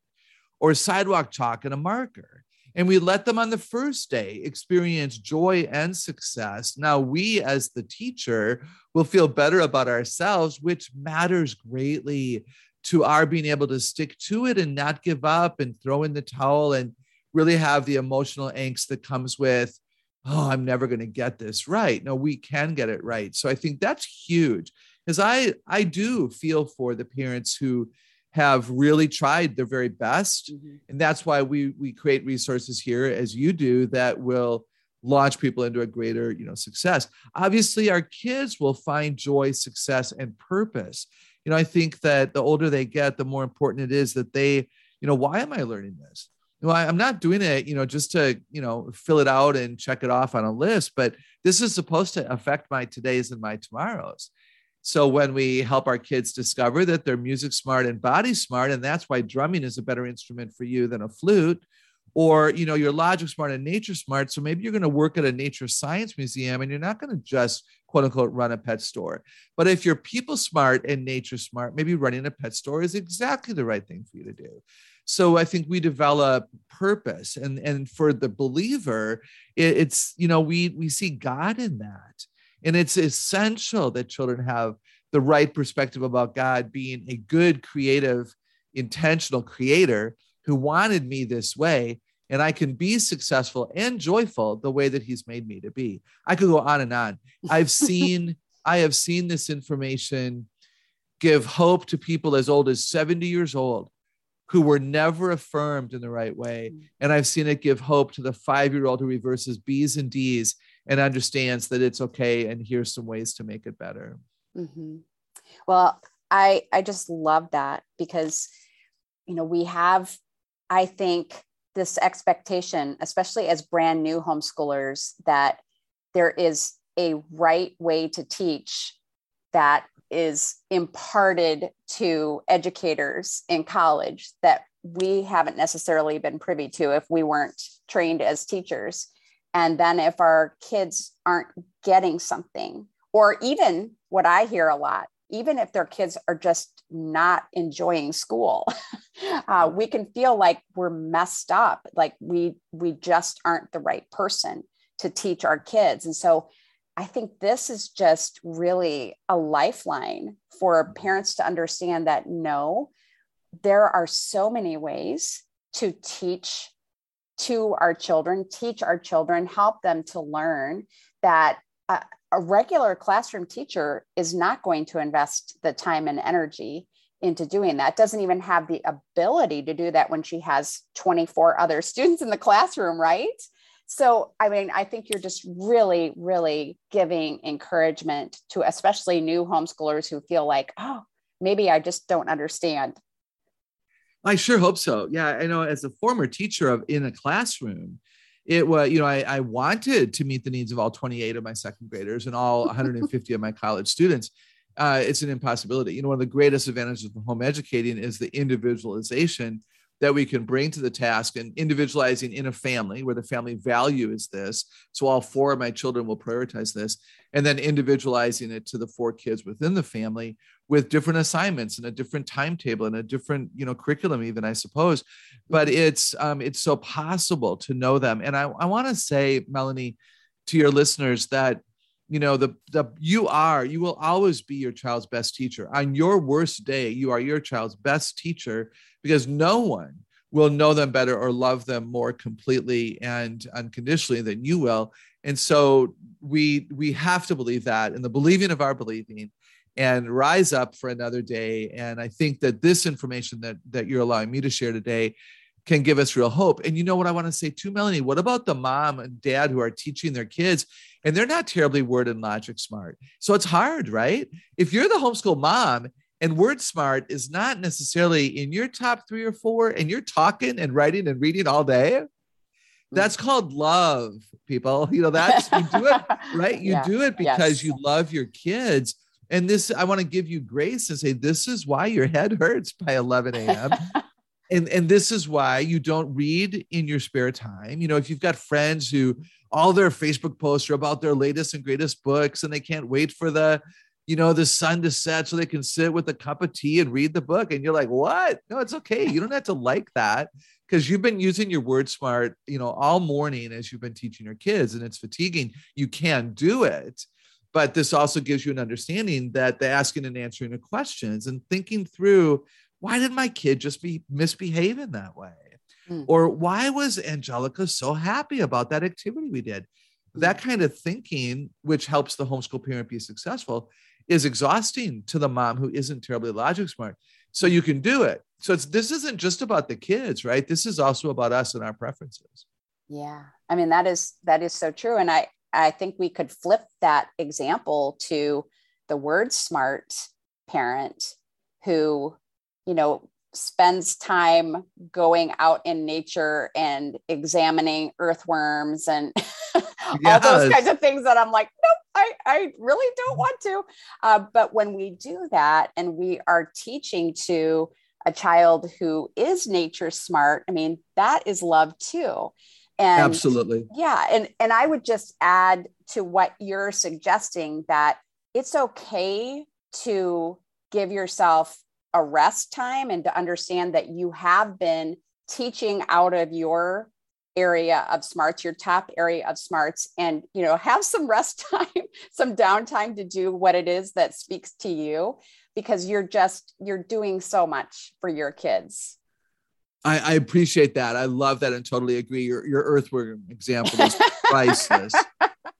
or 0.62 0.74
sidewalk 0.76 1.32
chalk 1.32 1.66
and 1.66 1.74
a 1.74 1.78
marker. 1.78 2.46
And 2.74 2.88
we 2.88 3.00
let 3.00 3.26
them 3.26 3.38
on 3.38 3.50
the 3.50 3.58
first 3.58 4.10
day 4.10 4.36
experience 4.46 5.18
joy 5.18 5.68
and 5.70 5.98
success. 5.98 6.78
Now, 6.78 7.00
we 7.00 7.42
as 7.42 7.70
the 7.70 7.84
teacher 7.84 8.66
will 8.94 9.04
feel 9.04 9.28
better 9.28 9.60
about 9.60 9.90
ourselves, 9.90 10.62
which 10.62 10.92
matters 10.96 11.54
greatly 11.54 12.46
to 12.84 13.04
our 13.04 13.26
being 13.26 13.48
able 13.48 13.68
to 13.68 13.80
stick 13.80 14.18
to 14.20 14.46
it 14.46 14.58
and 14.58 14.74
not 14.74 15.04
give 15.04 15.26
up 15.26 15.60
and 15.60 15.76
throw 15.82 16.04
in 16.04 16.14
the 16.14 16.22
towel 16.22 16.74
and 16.74 16.94
really 17.34 17.58
have 17.58 17.86
the 17.86 17.98
emotional 17.98 18.52
angst 18.52 18.88
that 18.88 19.06
comes 19.06 19.38
with, 19.38 19.78
oh, 20.26 20.50
I'm 20.50 20.64
never 20.64 20.88
going 20.88 21.00
to 21.00 21.06
get 21.06 21.40
this 21.40 21.68
right. 21.68 22.02
No, 22.04 22.16
we 22.16 22.38
can 22.38 22.74
get 22.74 22.90
it 22.90 23.04
right. 23.04 23.36
So 23.36 23.50
I 23.50 23.56
think 23.56 23.80
that's 23.80 24.06
huge 24.06 24.72
because 25.06 25.20
I 25.20 25.56
I 25.68 25.84
do 25.84 26.30
feel 26.30 26.66
for 26.66 26.96
the 26.96 27.06
parents 27.06 27.56
who 27.56 27.90
have 28.32 28.70
really 28.70 29.08
tried 29.08 29.56
their 29.56 29.66
very 29.66 29.90
best. 29.90 30.54
Mm-hmm. 30.54 30.76
and 30.90 31.00
that's 31.00 31.26
why 31.26 31.42
we 31.42 31.74
we 31.80 31.92
create 31.92 32.26
resources 32.26 32.80
here 32.82 33.06
as 33.06 33.36
you 33.36 33.54
do 33.54 33.88
that 33.88 34.20
will 34.20 34.66
launch 35.04 35.40
people 35.40 35.64
into 35.64 35.82
a 35.82 35.88
greater 35.88 36.32
you 36.32 36.46
know 36.46 36.56
success. 36.56 37.08
Obviously 37.36 37.90
our 37.90 38.02
kids 38.02 38.60
will 38.60 38.74
find 38.74 39.18
joy 39.18 39.52
success 39.52 40.12
and 40.12 40.38
purpose. 40.38 41.08
You 41.46 41.50
know 41.50 41.58
i 41.58 41.64
think 41.64 42.00
that 42.02 42.34
the 42.34 42.44
older 42.44 42.70
they 42.70 42.86
get 42.86 43.18
the 43.18 43.26
more 43.26 43.44
important 43.44 43.92
it 43.92 43.96
is 43.96 44.14
that 44.14 44.32
they 44.32 44.68
you 45.02 45.08
know 45.08 45.16
why 45.16 45.40
am 45.40 45.54
i 45.54 45.64
learning 45.64 45.98
this? 46.00 46.30
I, 46.64 46.86
i'm 46.86 46.98
not 46.98 47.20
doing 47.20 47.42
it 47.42 47.68
you 47.68 47.74
know 47.74 47.86
just 47.86 48.12
to 48.12 48.40
you 48.52 48.62
know 48.62 48.92
fill 48.94 49.20
it 49.20 49.28
out 49.28 49.56
and 49.56 49.80
check 49.80 50.04
it 50.04 50.12
off 50.12 50.36
on 50.36 50.46
a 50.46 50.52
list 50.52 50.92
but 50.96 51.16
this 51.44 51.62
is 51.62 51.74
supposed 51.74 52.14
to 52.14 52.32
affect 52.32 52.70
my 52.70 52.86
todays 52.86 53.32
and 53.32 53.42
my 53.42 53.56
tomorrows 53.56 54.30
so 54.82 55.08
when 55.08 55.34
we 55.34 55.60
help 55.60 55.88
our 55.88 55.98
kids 55.98 56.34
discover 56.34 56.86
that 56.86 57.06
they're 57.06 57.18
music 57.18 57.54
smart 57.54 57.86
and 57.86 58.02
body 58.02 58.34
smart, 58.34 58.72
and 58.72 58.84
that's 58.84 59.08
why 59.08 59.22
drumming 59.22 59.64
is 59.64 59.78
a 59.78 59.84
better 59.84 60.06
instrument 60.06 60.54
for 60.54 60.64
you 60.64 60.88
than 60.88 61.04
a 61.04 61.10
flute, 61.10 61.62
or 62.14 62.50
you 62.50 62.66
know 62.66 62.74
you're 62.74 62.92
logic 62.92 63.30
smart 63.30 63.52
and 63.52 63.64
nature 63.64 63.96
smart, 63.96 64.32
so 64.32 64.42
maybe 64.42 64.64
you're 64.64 64.72
going 64.72 64.82
to 64.82 64.90
work 64.90 65.18
at 65.18 65.26
a 65.26 65.32
nature 65.32 65.68
science 65.68 66.18
museum, 66.18 66.62
and 66.62 66.72
you're 66.72 66.80
not 66.80 67.00
going 67.00 67.16
to 67.16 67.24
just 67.24 67.64
quote 67.88 68.06
unquote 68.06 68.32
run 68.34 68.52
a 68.52 68.58
pet 68.58 68.82
store. 68.82 69.24
But 69.56 69.68
if 69.68 69.86
you're 69.86 69.96
people 69.96 70.36
smart 70.36 70.86
and 70.88 71.06
nature 71.06 71.38
smart, 71.38 71.76
maybe 71.76 71.94
running 71.96 72.26
a 72.26 72.32
pet 72.32 72.56
store 72.56 72.82
is 72.82 72.96
exactly 72.96 73.54
the 73.54 73.66
right 73.66 73.86
thing 73.86 74.06
for 74.10 74.18
you 74.18 74.24
to 74.26 74.34
do. 74.34 74.64
So 75.06 75.38
I 75.38 75.46
think 75.46 75.68
we 75.70 75.80
develop 75.80 76.48
purpose, 76.70 77.38
and 77.38 77.60
and 77.60 77.88
for 77.88 78.14
the 78.14 78.30
believer, 78.30 79.22
it, 79.56 79.78
it's 79.78 80.16
you 80.18 80.28
know 80.28 80.42
we 80.42 80.70
we 80.70 80.90
see 80.90 81.12
God 81.12 81.60
in 81.60 81.78
that 81.78 82.26
and 82.64 82.76
it's 82.76 82.98
essential 82.98 83.92
that 83.92 84.10
children 84.10 84.46
have 84.46 84.76
the 85.12 85.22
right 85.22 85.54
perspective 85.54 86.04
about 86.04 86.36
God 86.36 86.72
being 86.72 87.06
a 87.08 87.18
good, 87.18 87.64
creative, 87.64 88.34
intentional 88.74 89.42
creator 89.42 90.16
who 90.46 90.56
wanted 90.56 91.08
me 91.08 91.24
this 91.24 91.56
way. 91.56 92.00
And 92.30 92.42
I 92.42 92.54
can 92.54 92.74
be 92.74 92.98
successful 92.98 93.72
and 93.76 94.00
joyful 94.00 94.56
the 94.56 94.72
way 94.72 94.88
that 94.88 95.04
he's 95.04 95.28
made 95.28 95.46
me 95.46 95.60
to 95.62 95.72
be. 95.72 96.02
I 96.26 96.36
could 96.36 96.48
go 96.48 96.60
on 96.60 96.82
and 96.82 96.94
on. 96.94 97.20
I've 97.50 97.70
seen, 97.88 98.38
I 98.64 98.78
have 98.78 98.96
seen 98.96 99.28
this 99.28 99.50
information 99.50 100.48
give 101.20 101.46
hope 101.46 101.86
to 101.88 101.98
people 101.98 102.36
as 102.36 102.50
old 102.50 102.70
as 102.70 102.88
70 102.88 103.28
years 103.28 103.54
old 103.54 103.90
who 104.52 104.62
were 104.62 104.80
never 104.80 105.32
affirmed 105.32 105.94
in 105.94 106.02
the 106.02 106.10
right 106.10 106.36
way. 106.36 106.72
Mm. 106.74 106.82
And 107.00 107.14
I've 107.14 107.28
seen 107.28 107.48
it 107.48 107.62
give 107.62 107.80
hope 107.80 108.12
to 108.14 108.22
the 108.22 108.34
five 108.34 108.74
year 108.74 108.86
old 108.86 109.00
who 109.00 109.06
reverses 109.06 109.58
B's 109.58 109.96
and 109.98 110.10
D's 110.10 110.56
and 110.88 111.00
understands 111.00 111.68
that 111.68 111.82
it's 111.82 112.02
okay 112.02 112.48
and 112.48 112.66
here's 112.66 112.94
some 112.94 113.06
ways 113.06 113.34
to 113.34 113.44
make 113.44 113.66
it 113.66 113.78
better 113.78 114.18
mm-hmm. 114.58 114.98
well 115.68 116.02
i 116.30 116.64
i 116.74 116.82
just 116.82 117.10
love 117.10 117.50
that 117.52 117.84
because 117.98 118.50
you 119.26 119.36
know 119.36 119.44
we 119.44 119.64
have 119.64 120.16
i 120.70 120.86
think 120.86 121.34
this 121.76 121.98
expectation 122.00 122.98
especially 123.00 123.48
as 123.48 123.62
brand 123.62 124.04
new 124.04 124.22
homeschoolers 124.22 125.14
that 125.26 125.60
there 126.14 126.32
is 126.32 126.74
a 127.00 127.16
right 127.32 127.74
way 127.80 128.08
to 128.10 128.24
teach 128.24 128.96
that 129.54 129.86
is 130.10 130.56
imparted 130.70 131.70
to 131.88 132.42
educators 132.50 133.44
in 133.48 133.64
college 133.64 134.32
that 134.42 134.64
we 134.84 135.22
haven't 135.22 135.58
necessarily 135.58 136.18
been 136.18 136.40
privy 136.40 136.68
to 136.68 136.92
if 136.96 137.06
we 137.10 137.24
weren't 137.24 137.62
trained 137.88 138.22
as 138.22 138.46
teachers 138.46 139.08
and 139.54 139.80
then 139.80 140.00
if 140.00 140.20
our 140.20 140.56
kids 140.62 141.14
aren't 141.26 141.50
getting 141.84 142.20
something, 142.20 142.88
or 143.14 143.38
even 143.42 143.92
what 144.10 144.26
I 144.26 144.46
hear 144.46 144.70
a 144.70 144.76
lot, 144.76 145.08
even 145.30 145.58
if 145.58 145.72
their 145.72 145.86
kids 145.86 146.18
are 146.28 146.36
just 146.36 146.84
not 146.90 147.44
enjoying 147.54 148.14
school, 148.14 148.68
uh, 149.48 149.70
we 149.74 149.88
can 149.88 150.06
feel 150.06 150.36
like 150.38 150.62
we're 150.76 150.90
messed 150.90 151.52
up, 151.52 151.88
like 151.96 152.16
we 152.20 152.56
we 152.72 152.94
just 152.94 153.40
aren't 153.46 153.72
the 153.72 153.80
right 153.80 154.10
person 154.12 154.64
to 155.00 155.10
teach 155.10 155.44
our 155.44 155.60
kids. 155.60 156.06
And 156.06 156.16
so 156.16 156.50
I 156.96 157.06
think 157.06 157.40
this 157.40 157.70
is 157.70 157.90
just 157.90 158.40
really 158.44 159.18
a 159.28 159.38
lifeline 159.38 160.36
for 160.60 160.94
parents 160.94 161.36
to 161.36 161.46
understand 161.46 162.08
that 162.08 162.28
no, 162.28 162.92
there 163.64 163.88
are 163.88 164.08
so 164.08 164.50
many 164.50 164.78
ways 164.78 165.44
to 165.74 165.94
teach 166.04 166.70
to 167.42 167.76
our 167.80 167.94
children, 167.94 168.46
teach 168.50 168.84
our 168.84 168.98
children, 168.98 169.46
help 169.46 169.82
them 169.82 170.04
to 170.04 170.20
learn 170.20 170.86
that 171.22 171.60
a, 171.90 172.04
a 172.32 172.40
regular 172.40 172.96
classroom 172.96 173.46
teacher 173.46 174.06
is 174.16 174.34
not 174.34 174.62
going 174.62 174.86
to 174.86 175.00
invest 175.00 175.58
the 175.64 175.74
time 175.74 176.08
and 176.08 176.20
energy 176.20 176.88
into 177.22 177.46
doing 177.46 177.78
that. 177.78 177.96
Doesn't 177.96 178.22
even 178.22 178.42
have 178.42 178.68
the 178.68 178.82
ability 178.86 179.64
to 179.64 179.74
do 179.74 179.92
that 179.92 180.10
when 180.10 180.24
she 180.24 180.40
has 180.42 180.82
24 180.96 181.60
other 181.60 181.82
students 181.92 182.22
in 182.22 182.30
the 182.30 182.38
classroom 182.38 183.00
right? 183.00 183.28
So 183.88 184.32
i 184.40 184.48
mean 184.48 184.72
i 184.74 184.86
think 184.86 185.10
you're 185.10 185.20
just 185.20 185.46
really 185.46 186.14
really 186.16 186.78
giving 186.92 187.42
encouragement 187.44 188.38
to 188.52 188.62
especially 188.66 189.20
new 189.20 189.44
homeschoolers 189.44 190.10
who 190.10 190.22
feel 190.22 190.48
like 190.48 190.72
oh 190.78 191.02
maybe 191.42 191.70
i 191.70 191.78
just 191.80 192.08
don't 192.08 192.30
understand 192.30 192.96
I 194.24 194.36
sure 194.36 194.60
hope 194.60 194.78
so. 194.78 195.08
Yeah, 195.12 195.28
I 195.28 195.48
know 195.48 195.64
as 195.64 195.84
a 195.84 195.90
former 195.90 196.28
teacher 196.28 196.70
of 196.70 196.84
in 196.88 197.06
a 197.06 197.12
classroom, 197.12 198.00
it 198.46 198.68
was 198.68 198.90
you 198.90 199.00
know 199.00 199.06
I, 199.06 199.22
I 199.22 199.40
wanted 199.40 200.14
to 200.14 200.24
meet 200.24 200.44
the 200.44 200.50
needs 200.50 200.72
of 200.72 200.80
all 200.80 200.92
28 200.92 201.36
of 201.36 201.44
my 201.44 201.54
second 201.54 201.90
graders 201.90 202.28
and 202.28 202.36
all 202.36 202.66
150 202.66 203.34
of 203.34 203.42
my 203.42 203.52
college 203.52 203.88
students 203.88 204.32
uh, 204.78 205.02
it's 205.04 205.22
an 205.22 205.30
impossibility 205.30 205.94
you 205.94 206.02
know 206.02 206.10
one 206.10 206.16
of 206.16 206.20
the 206.20 206.26
greatest 206.26 206.68
advantages 206.68 207.06
of 207.06 207.24
home 207.26 207.42
educating 207.42 207.98
is 207.98 208.18
the 208.18 208.36
individualization 208.36 209.62
that 210.02 210.14
we 210.14 210.26
can 210.26 210.44
bring 210.44 210.72
to 210.72 210.82
the 210.82 210.90
task 210.90 211.38
and 211.38 211.54
individualizing 211.58 212.34
in 212.34 212.48
a 212.48 212.52
family 212.52 213.04
where 213.04 213.14
the 213.14 213.24
family 213.24 213.54
value 213.54 214.12
is 214.12 214.28
this. 214.28 214.66
So 214.94 215.06
all 215.06 215.22
four 215.22 215.54
of 215.54 215.60
my 215.60 215.70
children 215.70 216.08
will 216.08 216.18
prioritize 216.18 216.74
this. 216.74 216.98
And 217.34 217.46
then 217.46 217.60
individualizing 217.60 218.52
it 218.52 218.66
to 218.68 218.80
the 218.80 218.88
four 218.88 219.14
kids 219.14 219.46
within 219.46 219.76
the 219.76 219.84
family 219.84 220.38
with 220.72 220.88
different 220.88 221.20
assignments 221.20 221.78
and 221.78 221.86
a 221.86 221.92
different 221.92 222.26
timetable 222.26 222.86
and 222.86 222.96
a 222.96 223.04
different, 223.04 223.52
you 223.54 223.66
know, 223.66 223.76
curriculum, 223.76 224.24
even 224.24 224.46
I 224.46 224.54
suppose. 224.54 225.04
But 225.50 225.68
it's 225.68 226.16
um, 226.18 226.40
it's 226.40 226.62
so 226.62 226.78
possible 226.78 227.58
to 227.58 227.74
know 227.74 228.00
them. 228.00 228.22
And 228.24 228.38
I, 228.38 228.44
I 228.44 228.66
want 228.68 228.88
to 228.88 228.96
say, 228.96 229.46
Melanie, 229.50 229.98
to 230.48 230.58
your 230.58 230.72
listeners 230.72 231.28
that 231.28 231.60
you 232.08 232.20
know 232.20 232.38
the 232.38 232.56
the 232.72 232.86
you 233.00 233.28
are 233.28 233.66
you 233.66 233.82
will 233.82 233.96
always 233.96 234.42
be 234.42 234.56
your 234.56 234.72
child's 234.72 235.06
best 235.08 235.36
teacher 235.36 235.74
on 235.74 235.96
your 235.96 236.18
worst 236.18 236.66
day 236.66 236.90
you 236.90 237.10
are 237.10 237.22
your 237.22 237.40
child's 237.40 237.76
best 237.76 238.18
teacher 238.18 238.74
because 239.02 239.28
no 239.28 239.60
one 239.60 239.96
will 240.30 240.50
know 240.50 240.74
them 240.74 240.92
better 240.92 241.18
or 241.18 241.32
love 241.32 241.66
them 241.66 241.90
more 241.90 242.12
completely 242.12 243.02
and 243.02 243.48
unconditionally 243.54 244.22
than 244.22 244.44
you 244.44 244.60
will 244.60 244.92
and 245.24 245.40
so 245.40 245.96
we 246.20 246.68
we 246.74 246.92
have 246.92 247.26
to 247.28 247.36
believe 247.36 247.64
that 247.64 247.94
and 247.94 248.04
the 248.04 248.10
believing 248.10 248.52
of 248.52 248.60
our 248.60 248.76
believing 248.76 249.32
and 249.78 250.10
rise 250.10 250.54
up 250.54 250.76
for 250.76 250.90
another 250.90 251.22
day 251.22 251.70
and 251.70 252.00
i 252.00 252.08
think 252.08 252.40
that 252.40 252.62
this 252.62 252.86
information 252.86 253.40
that 253.42 253.58
that 253.70 253.88
you're 253.88 254.02
allowing 254.02 254.30
me 254.30 254.42
to 254.42 254.50
share 254.50 254.72
today 254.72 255.16
can 255.66 255.84
give 255.84 256.00
us 256.00 256.16
real 256.16 256.30
hope. 256.30 256.62
And 256.66 256.78
you 256.78 256.84
know 256.84 256.96
what 256.96 257.08
I 257.08 257.12
want 257.12 257.28
to 257.28 257.32
say 257.32 257.50
too, 257.50 257.72
Melanie? 257.72 258.02
What 258.02 258.18
about 258.18 258.46
the 258.46 258.56
mom 258.56 259.00
and 259.00 259.22
dad 259.22 259.52
who 259.52 259.60
are 259.60 259.70
teaching 259.70 260.14
their 260.14 260.26
kids 260.26 260.66
and 261.04 261.16
they're 261.16 261.26
not 261.26 261.48
terribly 261.48 261.82
word 261.82 262.08
and 262.08 262.22
logic 262.22 262.60
smart? 262.60 262.98
So 263.20 263.34
it's 263.34 263.46
hard, 263.46 263.90
right? 263.90 264.28
If 264.58 264.74
you're 264.74 264.90
the 264.90 264.96
homeschool 264.96 265.40
mom 265.40 265.90
and 266.20 266.38
word 266.38 266.62
smart 266.62 267.12
is 267.12 267.30
not 267.30 267.60
necessarily 267.60 268.28
in 268.28 268.52
your 268.52 268.68
top 268.68 269.08
three 269.08 269.24
or 269.24 269.34
four 269.34 269.70
and 269.70 269.90
you're 269.90 270.02
talking 270.02 270.60
and 270.60 270.74
writing 270.74 271.08
and 271.08 271.22
reading 271.22 271.48
all 271.48 271.64
day, 271.64 272.04
that's 272.92 273.16
mm. 273.16 273.20
called 273.20 273.54
love, 273.54 274.14
people. 274.48 274.90
You 274.92 275.04
know, 275.04 275.10
that's 275.12 275.52
you 275.52 275.64
do 275.72 275.86
it, 275.86 276.02
right? 276.36 276.60
You 276.60 276.74
yeah. 276.74 276.84
do 276.84 277.02
it 277.04 277.18
because 277.18 277.64
yes. 277.64 277.64
you 277.64 277.76
love 277.80 278.12
your 278.12 278.26
kids. 278.26 278.96
And 279.32 279.50
this, 279.50 279.72
I 279.72 279.86
want 279.86 280.00
to 280.00 280.06
give 280.06 280.28
you 280.28 280.42
grace 280.42 280.90
and 280.90 281.00
say, 281.00 281.14
this 281.14 281.48
is 281.48 281.66
why 281.66 281.88
your 281.88 282.06
head 282.06 282.38
hurts 282.40 282.74
by 282.74 282.96
11 282.98 283.36
a.m 283.36 283.72
and 284.52 284.68
and 284.70 284.90
this 284.90 285.12
is 285.12 285.28
why 285.28 285.60
you 285.60 285.80
don't 285.80 286.14
read 286.14 286.68
in 286.70 286.88
your 286.88 287.00
spare 287.00 287.32
time. 287.32 287.82
You 287.82 287.88
know 287.88 287.96
if 287.96 288.10
you've 288.10 288.20
got 288.20 288.36
friends 288.36 288.90
who 288.90 289.18
all 289.52 289.74
their 289.74 289.90
facebook 289.90 290.38
posts 290.38 290.70
are 290.70 290.76
about 290.76 291.02
their 291.02 291.16
latest 291.16 291.54
and 291.54 291.64
greatest 291.64 292.04
books 292.04 292.44
and 292.44 292.54
they 292.54 292.60
can't 292.60 292.88
wait 292.88 293.12
for 293.12 293.32
the 293.32 293.62
you 294.06 294.16
know 294.16 294.34
the 294.34 294.46
sun 294.46 294.82
to 294.82 294.92
set 294.92 295.28
so 295.28 295.36
they 295.36 295.46
can 295.46 295.64
sit 295.64 295.92
with 295.92 296.08
a 296.10 296.14
cup 296.14 296.42
of 296.42 296.54
tea 296.54 296.80
and 296.80 296.92
read 296.92 297.14
the 297.14 297.22
book 297.22 297.52
and 297.52 297.64
you're 297.64 297.74
like 297.74 297.90
what? 297.90 298.40
No 298.50 298.60
it's 298.60 298.74
okay. 298.74 299.08
You 299.08 299.20
don't 299.22 299.34
have 299.34 299.44
to 299.44 299.54
like 299.54 299.90
that. 299.96 300.30
Because 300.68 300.90
you've 300.90 301.02
been 301.02 301.20
using 301.20 301.50
your 301.50 301.62
word 301.62 301.90
smart 301.90 302.38
you 302.46 302.60
know 302.60 302.72
all 302.72 303.00
morning 303.00 303.52
as 303.54 303.72
you've 303.72 303.82
been 303.82 303.94
teaching 303.94 304.26
your 304.26 304.36
kids 304.36 304.76
and 304.76 304.84
it's 304.84 304.98
fatiguing. 304.98 305.54
You 305.76 305.88
can 305.88 306.34
do 306.34 306.66
it 306.66 307.06
but 307.54 307.74
this 307.74 307.94
also 307.94 308.20
gives 308.20 308.46
you 308.46 308.52
an 308.52 308.60
understanding 308.60 309.32
that 309.34 309.60
the 309.60 309.68
asking 309.68 310.06
and 310.06 310.18
answering 310.18 310.54
of 310.54 310.62
questions 310.62 311.28
and 311.28 311.42
thinking 311.50 311.86
through 311.86 312.46
why 312.80 312.98
did 312.98 313.12
my 313.12 313.28
kid 313.28 313.60
just 313.60 313.82
be 313.82 314.04
misbehaving 314.10 314.92
that 314.92 315.16
way? 315.16 315.34
Mm. 315.90 316.06
Or 316.08 316.30
why 316.30 316.70
was 316.70 316.98
Angelica 316.98 317.68
so 317.68 317.94
happy 317.94 318.40
about 318.40 318.70
that 318.72 318.84
activity 318.84 319.30
we 319.30 319.42
did? 319.42 319.64
Mm. 320.16 320.22
That 320.22 320.42
kind 320.42 320.62
of 320.62 320.78
thinking, 320.78 321.52
which 321.62 321.86
helps 321.86 322.16
the 322.16 322.26
homeschool 322.26 322.66
parent 322.66 322.90
be 322.90 323.00
successful, 323.00 323.70
is 324.08 324.26
exhausting 324.26 325.04
to 325.08 325.20
the 325.20 325.30
mom 325.30 325.58
who 325.58 325.70
isn't 325.74 326.04
terribly 326.04 326.32
logic 326.32 326.70
smart. 326.70 326.96
So 327.32 327.48
you 327.48 327.62
can 327.62 327.82
do 327.82 328.04
it. 328.04 328.24
So 328.40 328.54
it's 328.54 328.66
this 328.66 328.92
isn't 328.92 329.18
just 329.18 329.42
about 329.42 329.68
the 329.68 329.76
kids, 329.76 330.26
right? 330.26 330.48
This 330.48 330.66
is 330.66 330.80
also 330.80 331.12
about 331.12 331.32
us 331.32 331.54
and 331.54 331.64
our 331.64 331.74
preferences. 331.74 332.46
Yeah. 332.90 333.24
I 333.48 333.56
mean, 333.56 333.70
that 333.70 333.86
is 333.86 334.14
that 334.24 334.42
is 334.42 334.54
so 334.54 334.72
true. 334.72 334.98
And 334.98 335.12
I 335.12 335.28
I 335.54 335.72
think 335.72 335.96
we 335.98 336.10
could 336.10 336.32
flip 336.32 336.62
that 336.82 337.10
example 337.18 337.98
to 338.08 338.46
the 338.88 338.98
word 338.98 339.32
smart 339.34 339.94
parent 340.48 341.16
who 341.64 342.16
you 342.66 342.74
know 342.74 343.10
spends 343.34 343.96
time 343.96 344.64
going 344.92 345.34
out 345.40 345.62
in 345.66 345.86
nature 345.86 346.50
and 346.56 346.98
examining 347.08 347.92
earthworms 348.00 348.88
and 348.88 349.14
all 350.06 350.20
those 350.20 350.52
kinds 350.52 350.68
of 350.68 350.80
things 350.80 351.04
that 351.04 351.18
I'm 351.18 351.32
like, 351.32 351.50
nope, 351.64 351.78
I, 351.96 352.12
I 352.26 352.54
really 352.60 352.94
don't 352.98 353.18
want 353.18 353.40
to. 353.42 353.64
Uh, 354.04 354.26
but 354.34 354.54
when 354.54 354.74
we 354.74 354.92
do 354.92 355.28
that 355.32 355.72
and 355.78 355.96
we 355.96 356.20
are 356.28 356.52
teaching 356.56 357.14
to 357.26 357.70
a 358.06 358.12
child 358.12 358.70
who 358.80 359.10
is 359.16 359.48
nature 359.48 359.92
smart, 359.92 360.44
I 360.48 360.52
mean, 360.52 360.80
that 360.96 361.24
is 361.26 361.42
love 361.42 361.78
too. 361.78 362.32
And 362.82 363.02
absolutely. 363.02 363.68
Yeah. 363.76 364.08
And, 364.12 364.30
and 364.40 364.52
I 364.52 364.66
would 364.66 364.84
just 364.84 365.16
add 365.22 365.68
to 365.90 366.04
what 366.04 366.34
you're 366.40 366.72
suggesting 366.72 367.64
that 367.68 368.00
it's 368.34 368.56
okay 368.56 369.46
to 369.84 370.38
give 370.72 370.92
yourself 370.92 371.58
a 371.94 372.04
rest 372.04 372.52
time 372.52 372.90
and 372.90 373.04
to 373.04 373.16
understand 373.16 373.76
that 373.76 373.90
you 373.90 374.12
have 374.12 374.58
been 374.58 374.98
teaching 375.30 375.84
out 375.90 376.14
of 376.14 376.32
your 376.32 376.90
area 377.38 377.86
of 377.90 378.04
smarts 378.04 378.44
your 378.44 378.54
top 378.54 378.92
area 378.98 379.26
of 379.26 379.38
smarts 379.38 379.94
and 379.98 380.24
you 380.34 380.42
know 380.42 380.58
have 380.58 380.84
some 380.84 381.08
rest 381.08 381.46
time 381.52 381.86
some 382.12 382.36
downtime 382.36 382.94
to 382.96 383.06
do 383.06 383.34
what 383.34 383.56
it 383.56 383.70
is 383.70 383.94
that 383.94 384.14
speaks 384.14 384.52
to 384.56 384.68
you 384.68 385.18
because 385.56 385.86
you're 385.86 386.04
just 386.04 386.54
you're 386.60 386.84
doing 386.84 387.22
so 387.22 387.48
much 387.48 387.94
for 388.02 388.10
your 388.10 388.34
kids 388.34 388.98
I, 389.84 390.00
I 390.00 390.14
appreciate 390.14 390.76
that. 390.76 390.96
I 390.96 391.06
love 391.06 391.40
that 391.40 391.54
and 391.54 391.66
totally 391.66 391.98
agree. 391.98 392.24
Your 392.24 392.46
your 392.46 392.64
earthworm 392.64 393.24
example 393.30 393.82
is 393.82 393.96
priceless. 394.26 394.94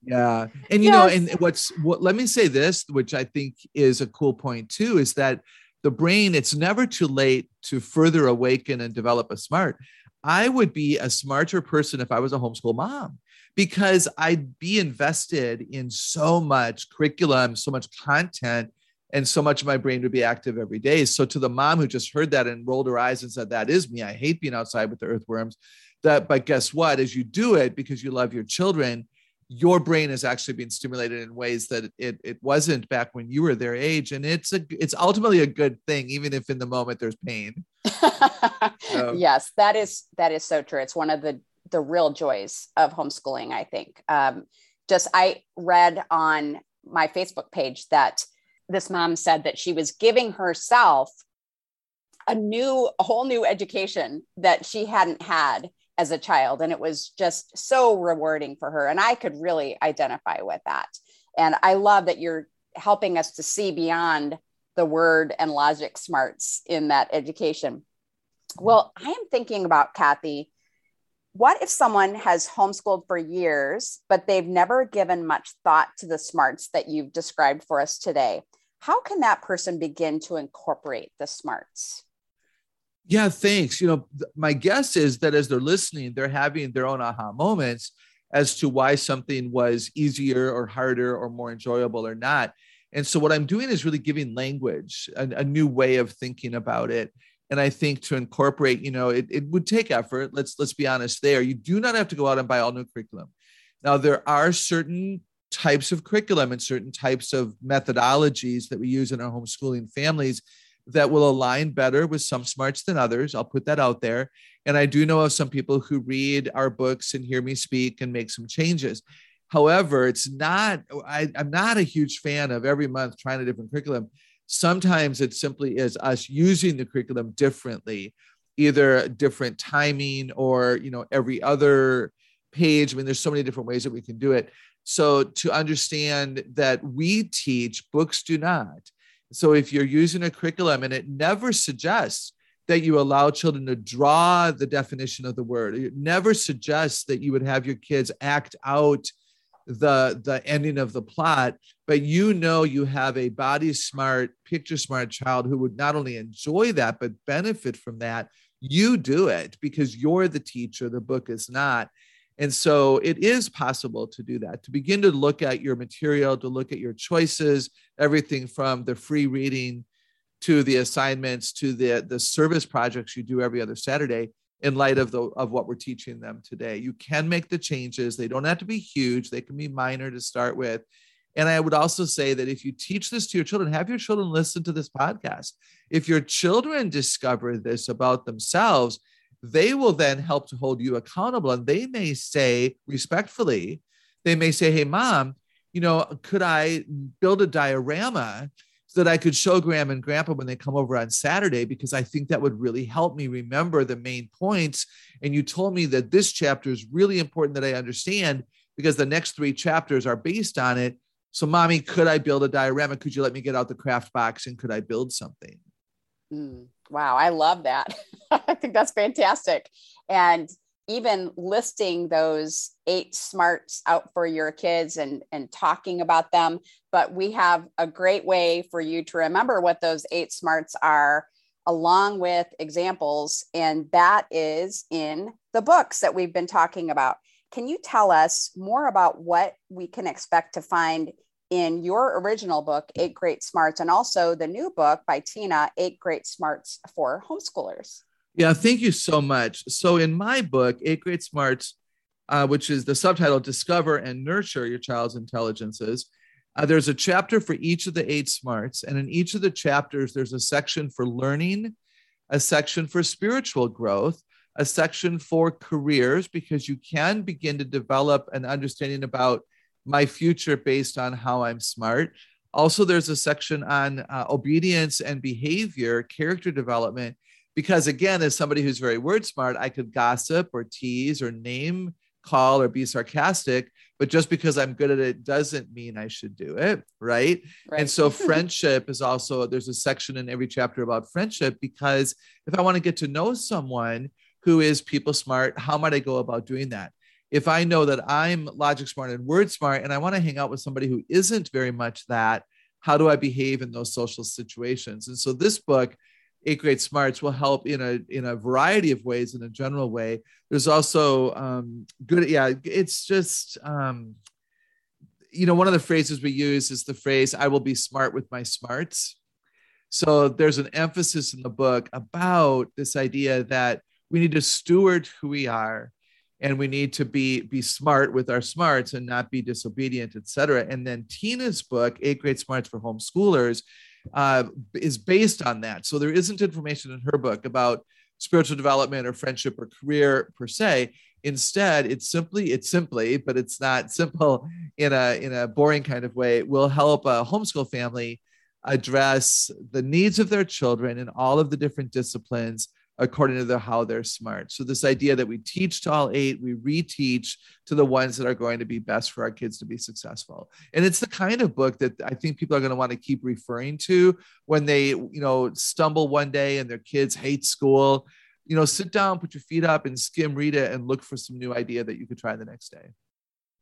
yeah. 0.04 0.46
And 0.70 0.84
you 0.84 0.90
yes. 0.90 0.92
know, 0.92 1.14
and 1.14 1.40
what's 1.40 1.70
what 1.82 2.02
let 2.02 2.14
me 2.14 2.26
say 2.26 2.48
this, 2.48 2.84
which 2.88 3.14
I 3.14 3.24
think 3.24 3.56
is 3.74 4.00
a 4.00 4.06
cool 4.06 4.34
point 4.34 4.68
too, 4.68 4.98
is 4.98 5.14
that 5.14 5.40
the 5.82 5.90
brain, 5.90 6.34
it's 6.34 6.54
never 6.54 6.86
too 6.86 7.08
late 7.08 7.50
to 7.62 7.80
further 7.80 8.28
awaken 8.28 8.80
and 8.80 8.94
develop 8.94 9.30
a 9.30 9.36
smart. 9.36 9.76
I 10.22 10.48
would 10.48 10.72
be 10.72 10.98
a 10.98 11.10
smarter 11.10 11.60
person 11.60 12.00
if 12.00 12.12
I 12.12 12.20
was 12.20 12.32
a 12.32 12.38
homeschool 12.38 12.76
mom 12.76 13.18
because 13.56 14.08
I'd 14.16 14.58
be 14.58 14.78
invested 14.78 15.66
in 15.70 15.90
so 15.90 16.40
much 16.40 16.88
curriculum, 16.90 17.56
so 17.56 17.70
much 17.72 17.88
content, 17.98 18.72
and 19.12 19.26
so 19.28 19.42
much 19.42 19.60
of 19.60 19.66
my 19.66 19.76
brain 19.76 20.02
would 20.02 20.12
be 20.12 20.24
active 20.24 20.58
every 20.58 20.78
day. 20.78 21.04
So, 21.04 21.24
to 21.24 21.38
the 21.38 21.48
mom 21.48 21.78
who 21.78 21.86
just 21.86 22.14
heard 22.14 22.30
that 22.30 22.46
and 22.46 22.66
rolled 22.66 22.86
her 22.86 22.98
eyes 22.98 23.22
and 23.22 23.30
said, 23.30 23.50
That 23.50 23.70
is 23.70 23.90
me. 23.90 24.02
I 24.02 24.12
hate 24.12 24.40
being 24.40 24.54
outside 24.54 24.90
with 24.90 25.00
the 25.00 25.06
earthworms. 25.06 25.56
That, 26.02 26.28
but 26.28 26.46
guess 26.46 26.74
what? 26.74 26.98
As 26.98 27.14
you 27.14 27.22
do 27.22 27.54
it 27.54 27.76
because 27.76 28.02
you 28.02 28.10
love 28.10 28.34
your 28.34 28.42
children, 28.42 29.06
your 29.48 29.78
brain 29.78 30.10
is 30.10 30.24
actually 30.24 30.54
being 30.54 30.70
stimulated 30.70 31.20
in 31.20 31.34
ways 31.34 31.68
that 31.68 31.92
it, 31.98 32.18
it 32.24 32.42
wasn't 32.42 32.88
back 32.88 33.10
when 33.12 33.30
you 33.30 33.42
were 33.42 33.54
their 33.54 33.74
age 33.74 34.12
and 34.12 34.24
it's 34.24 34.52
a 34.54 34.64
it's 34.70 34.94
ultimately 34.94 35.40
a 35.40 35.46
good 35.46 35.78
thing 35.86 36.08
even 36.08 36.32
if 36.32 36.48
in 36.48 36.58
the 36.58 36.66
moment 36.66 36.98
there's 36.98 37.16
pain 37.16 37.64
so. 38.80 39.12
yes 39.12 39.52
that 39.58 39.76
is 39.76 40.04
that 40.16 40.32
is 40.32 40.42
so 40.42 40.62
true 40.62 40.80
it's 40.80 40.96
one 40.96 41.10
of 41.10 41.20
the 41.20 41.38
the 41.70 41.80
real 41.80 42.12
joys 42.12 42.68
of 42.78 42.94
homeschooling 42.94 43.52
i 43.52 43.64
think 43.64 44.02
um, 44.08 44.44
just 44.88 45.08
i 45.12 45.42
read 45.56 46.02
on 46.10 46.58
my 46.86 47.06
facebook 47.08 47.52
page 47.52 47.86
that 47.88 48.24
this 48.68 48.90
mom 48.90 49.16
said 49.16 49.44
that 49.44 49.58
she 49.58 49.72
was 49.72 49.92
giving 49.92 50.32
herself 50.32 51.10
a 52.28 52.34
new 52.34 52.88
a 52.98 53.02
whole 53.02 53.24
new 53.24 53.44
education 53.44 54.22
that 54.36 54.64
she 54.64 54.86
hadn't 54.86 55.22
had 55.22 55.70
as 55.98 56.10
a 56.10 56.18
child. 56.18 56.62
And 56.62 56.72
it 56.72 56.80
was 56.80 57.10
just 57.18 57.56
so 57.56 57.98
rewarding 57.98 58.56
for 58.56 58.70
her. 58.70 58.86
And 58.86 58.98
I 59.00 59.14
could 59.14 59.40
really 59.40 59.76
identify 59.82 60.38
with 60.40 60.60
that. 60.66 60.88
And 61.36 61.54
I 61.62 61.74
love 61.74 62.06
that 62.06 62.18
you're 62.18 62.48
helping 62.74 63.18
us 63.18 63.32
to 63.32 63.42
see 63.42 63.70
beyond 63.72 64.38
the 64.76 64.84
word 64.84 65.34
and 65.38 65.50
logic 65.50 65.98
smarts 65.98 66.62
in 66.66 66.88
that 66.88 67.10
education. 67.12 67.82
Well, 68.58 68.92
I 68.96 69.10
am 69.10 69.28
thinking 69.30 69.64
about 69.64 69.94
Kathy. 69.94 70.50
What 71.34 71.62
if 71.62 71.70
someone 71.70 72.14
has 72.14 72.46
homeschooled 72.46 73.06
for 73.06 73.16
years, 73.16 74.00
but 74.08 74.26
they've 74.26 74.46
never 74.46 74.84
given 74.84 75.26
much 75.26 75.54
thought 75.64 75.88
to 75.98 76.06
the 76.06 76.18
smarts 76.18 76.68
that 76.74 76.88
you've 76.88 77.12
described 77.12 77.64
for 77.64 77.80
us 77.80 77.98
today? 77.98 78.42
How 78.80 79.00
can 79.00 79.20
that 79.20 79.40
person 79.42 79.78
begin 79.78 80.20
to 80.20 80.36
incorporate 80.36 81.10
the 81.18 81.26
smarts? 81.26 82.04
Yeah, 83.06 83.30
thanks. 83.30 83.80
You 83.80 83.86
know, 83.88 84.08
my 84.36 84.52
guess 84.52 84.96
is 84.96 85.18
that 85.18 85.34
as 85.34 85.48
they're 85.48 85.60
listening, 85.60 86.12
they're 86.14 86.28
having 86.28 86.72
their 86.72 86.86
own 86.86 87.00
aha 87.00 87.32
moments 87.32 87.92
as 88.32 88.56
to 88.56 88.68
why 88.68 88.94
something 88.94 89.50
was 89.50 89.90
easier 89.94 90.52
or 90.52 90.66
harder 90.66 91.16
or 91.16 91.30
more 91.30 91.50
enjoyable 91.50 92.06
or 92.06 92.14
not. 92.14 92.52
And 92.92 93.06
so, 93.06 93.18
what 93.18 93.32
I'm 93.32 93.46
doing 93.46 93.70
is 93.70 93.84
really 93.84 93.98
giving 93.98 94.34
language, 94.34 95.08
a, 95.16 95.22
a 95.22 95.44
new 95.44 95.66
way 95.66 95.96
of 95.96 96.12
thinking 96.12 96.54
about 96.54 96.90
it. 96.90 97.12
And 97.50 97.60
I 97.60 97.68
think 97.68 98.00
to 98.02 98.16
incorporate, 98.16 98.80
you 98.80 98.90
know, 98.90 99.10
it, 99.10 99.26
it 99.30 99.48
would 99.48 99.66
take 99.66 99.90
effort. 99.90 100.32
Let's 100.32 100.58
let's 100.58 100.72
be 100.72 100.86
honest 100.86 101.22
there. 101.22 101.42
You 101.42 101.54
do 101.54 101.80
not 101.80 101.94
have 101.94 102.08
to 102.08 102.16
go 102.16 102.26
out 102.26 102.38
and 102.38 102.48
buy 102.48 102.60
all 102.60 102.72
new 102.72 102.84
curriculum. 102.84 103.28
Now 103.82 103.96
there 103.96 104.26
are 104.28 104.52
certain 104.52 105.20
types 105.50 105.92
of 105.92 106.02
curriculum 106.02 106.50
and 106.50 106.62
certain 106.62 106.92
types 106.92 107.32
of 107.32 107.54
methodologies 107.64 108.68
that 108.68 108.80
we 108.80 108.88
use 108.88 109.12
in 109.12 109.20
our 109.20 109.30
homeschooling 109.30 109.92
families 109.92 110.40
that 110.86 111.10
will 111.10 111.28
align 111.28 111.70
better 111.70 112.06
with 112.06 112.22
some 112.22 112.44
smarts 112.44 112.82
than 112.84 112.98
others. 112.98 113.34
I'll 113.34 113.44
put 113.44 113.66
that 113.66 113.78
out 113.78 114.00
there. 114.00 114.30
And 114.66 114.76
I 114.76 114.86
do 114.86 115.06
know 115.06 115.20
of 115.20 115.32
some 115.32 115.48
people 115.48 115.80
who 115.80 116.00
read 116.00 116.50
our 116.54 116.70
books 116.70 117.14
and 117.14 117.24
hear 117.24 117.42
me 117.42 117.54
speak 117.54 118.00
and 118.00 118.12
make 118.12 118.30
some 118.30 118.48
changes. 118.48 119.02
However, 119.48 120.08
it's 120.08 120.30
not, 120.30 120.82
I, 121.06 121.28
am 121.34 121.50
not 121.50 121.76
a 121.76 121.82
huge 121.82 122.18
fan 122.18 122.50
of 122.50 122.64
every 122.64 122.86
month 122.86 123.16
trying 123.18 123.40
a 123.40 123.44
different 123.44 123.70
curriculum. 123.70 124.10
Sometimes 124.52 125.22
it 125.22 125.32
simply 125.32 125.78
is 125.78 125.96
us 125.96 126.28
using 126.28 126.76
the 126.76 126.84
curriculum 126.84 127.30
differently, 127.30 128.14
either 128.58 129.08
different 129.08 129.56
timing 129.58 130.30
or, 130.32 130.76
you 130.76 130.90
know, 130.90 131.06
every 131.10 131.42
other 131.42 132.12
page. 132.52 132.92
I 132.92 132.98
mean, 132.98 133.06
there's 133.06 133.18
so 133.18 133.30
many 133.30 133.42
different 133.42 133.66
ways 133.66 133.82
that 133.84 133.94
we 133.94 134.02
can 134.02 134.18
do 134.18 134.32
it. 134.32 134.52
So 134.84 135.24
to 135.24 135.50
understand 135.50 136.44
that 136.52 136.84
we 136.84 137.24
teach, 137.24 137.90
books 137.92 138.22
do 138.22 138.36
not. 138.36 138.90
So 139.32 139.54
if 139.54 139.72
you're 139.72 139.84
using 139.84 140.22
a 140.22 140.30
curriculum 140.30 140.82
and 140.82 140.92
it 140.92 141.08
never 141.08 141.50
suggests 141.54 142.34
that 142.68 142.80
you 142.80 143.00
allow 143.00 143.30
children 143.30 143.64
to 143.66 143.74
draw 143.74 144.50
the 144.50 144.66
definition 144.66 145.24
of 145.24 145.34
the 145.34 145.42
word, 145.42 145.74
it 145.76 145.96
never 145.96 146.34
suggests 146.34 147.04
that 147.04 147.22
you 147.22 147.32
would 147.32 147.42
have 147.42 147.64
your 147.64 147.76
kids 147.76 148.12
act 148.20 148.54
out 148.66 149.06
the 149.66 150.20
the 150.24 150.42
ending 150.46 150.78
of 150.78 150.92
the 150.92 151.02
plot 151.02 151.56
but 151.86 152.02
you 152.02 152.34
know 152.34 152.62
you 152.62 152.84
have 152.84 153.16
a 153.16 153.28
body 153.28 153.72
smart 153.72 154.30
picture 154.44 154.76
smart 154.76 155.10
child 155.10 155.46
who 155.46 155.58
would 155.58 155.76
not 155.76 155.94
only 155.94 156.16
enjoy 156.16 156.72
that 156.72 156.98
but 156.98 157.12
benefit 157.26 157.76
from 157.76 157.98
that. 157.98 158.28
You 158.60 158.96
do 158.96 159.28
it 159.28 159.56
because 159.60 159.96
you're 159.96 160.28
the 160.28 160.40
teacher 160.40 160.88
the 160.88 161.00
book 161.00 161.28
is 161.28 161.50
not. 161.50 161.88
And 162.38 162.52
so 162.52 162.98
it 162.98 163.18
is 163.18 163.48
possible 163.48 164.06
to 164.08 164.22
do 164.22 164.38
that, 164.40 164.62
to 164.64 164.70
begin 164.70 165.02
to 165.02 165.10
look 165.10 165.42
at 165.42 165.60
your 165.60 165.76
material, 165.76 166.36
to 166.38 166.48
look 166.48 166.72
at 166.72 166.78
your 166.78 166.92
choices, 166.94 167.70
everything 167.98 168.46
from 168.46 168.84
the 168.84 168.94
free 168.94 169.26
reading 169.26 169.84
to 170.42 170.62
the 170.62 170.76
assignments 170.76 171.52
to 171.52 171.72
the, 171.72 172.04
the 172.06 172.18
service 172.18 172.64
projects 172.64 173.16
you 173.16 173.22
do 173.22 173.42
every 173.42 173.60
other 173.60 173.76
Saturday 173.76 174.30
in 174.62 174.76
light 174.76 174.98
of 174.98 175.10
the 175.10 175.22
of 175.22 175.50
what 175.50 175.66
we're 175.66 175.74
teaching 175.74 176.20
them 176.20 176.40
today. 176.44 176.76
You 176.76 176.92
can 176.94 177.28
make 177.28 177.48
the 177.48 177.58
changes. 177.58 178.16
They 178.16 178.28
don't 178.28 178.44
have 178.44 178.58
to 178.58 178.64
be 178.64 178.78
huge, 178.78 179.30
they 179.30 179.40
can 179.40 179.56
be 179.56 179.68
minor 179.68 180.10
to 180.10 180.20
start 180.20 180.56
with. 180.56 180.82
And 181.34 181.48
I 181.48 181.60
would 181.60 181.74
also 181.74 182.04
say 182.04 182.34
that 182.34 182.48
if 182.48 182.64
you 182.64 182.72
teach 182.72 183.10
this 183.10 183.26
to 183.28 183.38
your 183.38 183.44
children, 183.44 183.72
have 183.72 183.88
your 183.88 183.98
children 183.98 184.30
listen 184.30 184.62
to 184.64 184.72
this 184.72 184.90
podcast. 184.90 185.52
If 185.90 186.06
your 186.06 186.20
children 186.20 186.90
discover 186.90 187.56
this 187.56 187.88
about 187.88 188.26
themselves, 188.26 189.00
they 189.42 189.72
will 189.72 189.94
then 189.94 190.18
help 190.18 190.48
to 190.48 190.56
hold 190.56 190.82
you 190.82 190.96
accountable. 190.96 191.50
And 191.50 191.66
they 191.66 191.86
may 191.86 192.14
say 192.14 192.76
respectfully, 192.86 193.80
they 194.24 194.34
may 194.34 194.52
say, 194.52 194.70
Hey, 194.70 194.84
mom, 194.84 195.36
you 195.72 195.80
know, 195.80 196.18
could 196.22 196.42
I 196.42 196.84
build 197.20 197.40
a 197.42 197.46
diorama 197.46 198.50
so 198.92 199.02
that 199.02 199.10
I 199.10 199.16
could 199.16 199.34
show 199.34 199.58
Grandma 199.58 199.94
and 199.94 200.02
Grandpa 200.02 200.34
when 200.34 200.46
they 200.46 200.54
come 200.54 200.76
over 200.76 200.98
on 200.98 201.08
Saturday? 201.08 201.64
Because 201.64 201.94
I 201.94 202.02
think 202.02 202.28
that 202.28 202.42
would 202.42 202.60
really 202.60 202.84
help 202.84 203.16
me 203.16 203.26
remember 203.26 203.84
the 203.84 203.96
main 203.96 204.28
points. 204.38 204.86
And 205.22 205.34
you 205.34 205.42
told 205.42 205.72
me 205.72 205.86
that 205.86 206.10
this 206.10 206.30
chapter 206.30 206.68
is 206.68 206.84
really 206.92 207.18
important 207.18 207.54
that 207.54 207.64
I 207.64 207.72
understand 207.72 208.44
because 208.76 208.96
the 208.96 209.06
next 209.06 209.32
three 209.32 209.54
chapters 209.54 210.06
are 210.06 210.14
based 210.14 210.58
on 210.58 210.76
it. 210.76 210.98
So, 211.30 211.46
mommy, 211.46 211.80
could 211.80 212.06
I 212.06 212.18
build 212.18 212.44
a 212.44 212.48
diorama? 212.48 212.98
Could 212.98 213.16
you 213.16 213.22
let 213.22 213.32
me 213.32 213.40
get 213.40 213.56
out 213.56 213.68
the 213.68 213.74
craft 213.74 214.12
box 214.12 214.46
and 214.46 214.58
could 214.58 214.70
I 214.70 214.80
build 214.80 215.10
something? 215.10 215.58
Mm, 216.30 216.66
wow, 216.90 217.16
I 217.16 217.30
love 217.30 217.62
that. 217.62 217.98
I 218.30 218.52
think 218.56 218.74
that's 218.74 218.92
fantastic. 218.92 219.70
And 220.10 220.50
even 220.88 221.30
listing 221.36 222.08
those 222.08 222.70
eight 222.86 223.14
smarts 223.14 223.82
out 223.86 224.12
for 224.12 224.26
your 224.26 224.52
kids 224.52 224.96
and, 224.96 225.22
and 225.30 225.50
talking 225.50 226.00
about 226.00 226.32
them. 226.32 226.58
But 226.90 227.12
we 227.12 227.32
have 227.32 227.66
a 227.78 227.86
great 227.86 228.24
way 228.24 228.62
for 228.70 228.80
you 228.80 229.04
to 229.04 229.18
remember 229.18 229.60
what 229.60 229.80
those 229.80 230.06
eight 230.10 230.32
smarts 230.32 230.74
are, 230.82 231.26
along 231.66 232.18
with 232.18 232.46
examples. 232.58 233.44
And 233.54 233.86
that 233.92 234.26
is 234.30 234.84
in 234.90 235.32
the 235.52 235.62
books 235.62 236.00
that 236.00 236.14
we've 236.14 236.32
been 236.32 236.46
talking 236.46 236.90
about. 236.90 237.16
Can 237.52 237.68
you 237.68 237.78
tell 237.82 238.10
us 238.10 238.50
more 238.56 238.88
about 238.88 239.20
what 239.20 239.54
we 239.68 239.86
can 239.86 240.06
expect 240.06 240.54
to 240.54 240.62
find 240.62 241.12
in 241.50 241.84
your 241.84 242.18
original 242.18 242.62
book, 242.62 242.90
Eight 242.96 243.12
Great 243.12 243.42
Smarts, 243.42 243.78
and 243.78 243.90
also 243.90 244.34
the 244.34 244.46
new 244.46 244.72
book 244.74 245.02
by 245.06 245.20
Tina, 245.20 245.70
Eight 245.76 246.00
Great 246.00 246.26
Smarts 246.26 246.80
for 246.94 247.22
Homeschoolers. 247.28 248.00
Yeah, 248.34 248.54
thank 248.54 248.80
you 248.80 248.92
so 248.92 249.20
much. 249.20 249.64
So, 249.68 249.98
in 249.98 250.14
my 250.14 250.40
book, 250.40 250.78
Eight 250.82 251.00
Great 251.00 251.22
Smarts, 251.22 251.76
uh, 252.30 252.46
which 252.46 252.70
is 252.70 252.84
the 252.84 252.94
subtitle 252.94 253.40
Discover 253.40 253.98
and 253.98 254.24
Nurture 254.24 254.66
Your 254.66 254.78
Child's 254.78 255.16
Intelligences, 255.16 256.08
uh, 256.56 256.64
there's 256.64 256.88
a 256.88 256.94
chapter 256.94 257.40
for 257.40 257.54
each 257.54 257.86
of 257.86 257.94
the 257.94 258.10
eight 258.10 258.30
smarts. 258.30 258.84
And 258.84 258.98
in 258.98 259.08
each 259.08 259.34
of 259.34 259.42
the 259.42 259.50
chapters, 259.50 260.14
there's 260.14 260.32
a 260.32 260.40
section 260.40 260.88
for 260.88 261.06
learning, 261.06 261.76
a 262.30 262.40
section 262.40 262.86
for 262.86 263.02
spiritual 263.02 263.68
growth, 263.68 264.22
a 264.56 264.64
section 264.64 265.18
for 265.18 265.50
careers, 265.50 266.26
because 266.26 266.68
you 266.68 266.76
can 266.76 267.22
begin 267.22 267.58
to 267.58 267.64
develop 267.64 268.28
an 268.32 268.46
understanding 268.46 269.04
about 269.04 269.42
my 269.84 270.06
future 270.06 270.56
based 270.56 270.96
on 270.96 271.12
how 271.12 271.42
I'm 271.44 271.60
smart. 271.60 272.14
Also, 272.54 272.84
there's 272.84 273.08
a 273.08 273.16
section 273.16 273.62
on 273.62 274.00
uh, 274.00 274.26
obedience 274.28 275.00
and 275.00 275.20
behavior, 275.20 276.02
character 276.02 276.50
development, 276.50 277.16
because 277.54 277.86
again, 277.86 278.22
as 278.22 278.36
somebody 278.36 278.62
who's 278.62 278.78
very 278.78 278.98
word 278.98 279.26
smart, 279.26 279.56
I 279.58 279.68
could 279.68 279.92
gossip 279.92 280.50
or 280.52 280.64
tease 280.64 281.22
or 281.22 281.30
name 281.30 281.94
call 282.24 282.62
or 282.62 282.68
be 282.68 282.86
sarcastic, 282.86 283.70
but 283.98 284.08
just 284.08 284.30
because 284.30 284.56
I'm 284.56 284.74
good 284.74 284.92
at 284.92 285.00
it 285.00 285.24
doesn't 285.24 285.72
mean 285.72 285.98
I 285.98 286.06
should 286.06 286.36
do 286.36 286.56
it. 286.56 286.82
Right. 287.00 287.42
right. 287.68 287.80
And 287.80 287.90
so, 287.90 288.10
friendship 288.10 288.88
is 288.88 289.02
also, 289.02 289.46
there's 289.46 289.68
a 289.68 289.74
section 289.74 290.16
in 290.16 290.30
every 290.30 290.46
chapter 290.46 290.82
about 290.82 291.10
friendship 291.10 291.58
because 291.60 292.14
if 292.46 292.56
I 292.56 292.62
want 292.62 292.76
to 292.76 292.82
get 292.82 292.98
to 292.98 293.08
know 293.08 293.34
someone 293.34 294.10
who 294.44 294.60
is 294.60 294.82
people 294.82 295.12
smart, 295.12 295.58
how 295.58 295.78
might 295.78 295.94
I 295.94 295.98
go 295.98 296.18
about 296.18 296.46
doing 296.46 296.68
that? 296.70 296.92
if 297.32 297.48
I 297.48 297.64
know 297.64 297.86
that 297.86 298.08
I'm 298.08 298.44
logic 298.44 298.88
smart 298.88 299.10
and 299.10 299.24
word 299.24 299.50
smart 299.50 299.82
and 299.82 299.92
I 299.92 299.98
want 299.98 300.14
to 300.14 300.20
hang 300.20 300.38
out 300.38 300.50
with 300.50 300.60
somebody 300.60 300.86
who 300.86 301.02
isn't 301.08 301.50
very 301.50 301.72
much 301.72 302.06
that, 302.08 302.44
how 302.80 302.98
do 302.98 303.08
I 303.08 303.16
behave 303.16 303.62
in 303.62 303.72
those 303.72 303.94
social 303.94 304.22
situations? 304.22 305.08
And 305.08 305.18
so 305.18 305.32
this 305.32 305.58
book, 305.58 305.96
Eight 306.44 306.58
Great 306.60 306.80
Smarts, 306.80 307.22
will 307.22 307.32
help 307.32 307.66
in 307.66 307.80
a 307.80 308.00
in 308.08 308.24
a 308.24 308.36
variety 308.36 308.90
of 308.90 309.04
ways 309.04 309.34
in 309.34 309.42
a 309.42 309.48
general 309.48 309.90
way. 309.90 310.22
There's 310.50 310.68
also 310.68 311.34
um, 311.34 311.86
good, 312.06 312.28
yeah, 312.28 312.52
it's 312.64 313.06
just 313.06 313.58
um, 313.62 314.16
you 315.32 315.46
know, 315.46 315.54
one 315.54 315.66
of 315.66 315.72
the 315.72 315.78
phrases 315.78 316.22
we 316.22 316.30
use 316.30 316.70
is 316.70 316.84
the 316.84 316.94
phrase, 316.94 317.34
I 317.34 317.48
will 317.48 317.60
be 317.60 317.74
smart 317.74 318.12
with 318.12 318.30
my 318.30 318.42
smarts. 318.42 319.16
So 319.88 320.28
there's 320.28 320.58
an 320.58 320.68
emphasis 320.72 321.34
in 321.34 321.42
the 321.42 321.50
book 321.50 321.88
about 321.92 322.68
this 322.76 322.96
idea 322.96 323.44
that 323.44 323.80
we 324.10 324.20
need 324.20 324.32
to 324.32 324.42
steward 324.42 325.08
who 325.20 325.28
we 325.28 325.46
are 325.46 325.90
and 326.40 326.58
we 326.58 326.66
need 326.66 326.92
to 326.94 327.04
be 327.04 327.40
be 327.40 327.62
smart 327.62 328.12
with 328.12 328.28
our 328.28 328.40
smarts 328.40 328.94
and 328.94 329.06
not 329.06 329.30
be 329.30 329.40
disobedient 329.40 330.16
etc 330.16 330.66
and 330.68 330.86
then 330.86 331.06
tina's 331.08 331.62
book 331.62 331.96
eight 332.02 332.20
great 332.20 332.38
smarts 332.38 332.68
for 332.68 332.80
homeschoolers 332.80 333.62
uh, 334.14 334.44
is 334.74 334.98
based 334.98 335.42
on 335.42 335.60
that. 335.62 335.86
So 335.86 335.98
there 335.98 336.12
isn't 336.12 336.42
information 336.42 336.92
in 336.92 337.00
her 337.10 337.18
book 337.18 337.44
about 337.44 337.84
spiritual 338.18 338.56
development 338.56 339.06
or 339.06 339.12
friendship 339.12 339.58
or 339.58 339.68
career 339.80 340.32
per 340.36 340.46
se. 340.46 340.92
Instead 341.24 341.86
it's 341.86 342.10
simply 342.10 342.50
it's 342.50 342.68
simply 342.68 343.16
but 343.16 343.36
it's 343.36 343.60
not 343.60 343.92
simple 343.92 344.48
in 344.76 344.92
a 344.92 345.20
in 345.22 345.32
a 345.32 345.46
boring 345.46 345.84
kind 345.84 346.04
of 346.04 346.16
way 346.16 346.42
will 346.42 346.68
help 346.68 347.04
a 347.06 347.24
homeschool 347.24 347.70
family 347.70 348.20
address 348.64 349.50
the 349.70 349.82
needs 349.82 350.18
of 350.18 350.28
their 350.30 350.44
children 350.44 350.98
in 350.98 351.08
all 351.10 351.38
of 351.38 351.50
the 351.50 351.56
different 351.56 351.92
disciplines 351.92 352.68
according 352.98 353.36
to 353.36 353.44
the, 353.44 353.58
how 353.58 353.84
they're 353.84 354.04
smart. 354.04 354.52
So 354.52 354.64
this 354.64 354.84
idea 354.84 355.16
that 355.16 355.26
we 355.26 355.38
teach 355.38 355.80
to 355.82 355.92
all 355.92 356.10
eight, 356.12 356.40
we 356.42 356.54
reteach 356.54 357.36
to 357.66 357.74
the 357.74 357.84
ones 357.84 358.16
that 358.16 358.26
are 358.26 358.34
going 358.34 358.58
to 358.58 358.64
be 358.64 358.78
best 358.78 359.12
for 359.12 359.24
our 359.24 359.30
kids 359.30 359.58
to 359.58 359.64
be 359.64 359.78
successful. 359.78 360.50
And 360.74 360.84
it's 360.84 361.00
the 361.00 361.08
kind 361.08 361.40
of 361.42 361.54
book 361.54 361.78
that 361.78 362.00
I 362.04 362.14
think 362.14 362.36
people 362.36 362.56
are 362.56 362.60
going 362.60 362.70
to 362.70 362.76
want 362.76 362.92
to 362.92 362.98
keep 362.98 363.20
referring 363.22 363.78
to 363.78 364.16
when 364.46 364.66
they, 364.66 364.88
you 364.88 365.20
know, 365.20 365.52
stumble 365.54 366.08
one 366.08 366.30
day 366.30 366.58
and 366.58 366.68
their 366.68 366.78
kids 366.78 367.14
hate 367.14 367.44
school. 367.44 368.06
You 368.44 368.56
know, 368.56 368.64
sit 368.64 368.92
down, 368.92 369.20
put 369.20 369.34
your 369.34 369.40
feet 369.42 369.64
up 369.64 369.86
and 369.86 369.98
skim 369.98 370.34
read 370.34 370.54
it 370.54 370.72
and 370.72 370.86
look 370.86 371.02
for 371.02 371.16
some 371.16 371.38
new 371.38 371.54
idea 371.54 371.84
that 371.84 371.98
you 371.98 372.06
could 372.06 372.18
try 372.18 372.36
the 372.36 372.44
next 372.44 372.70
day. 372.70 372.90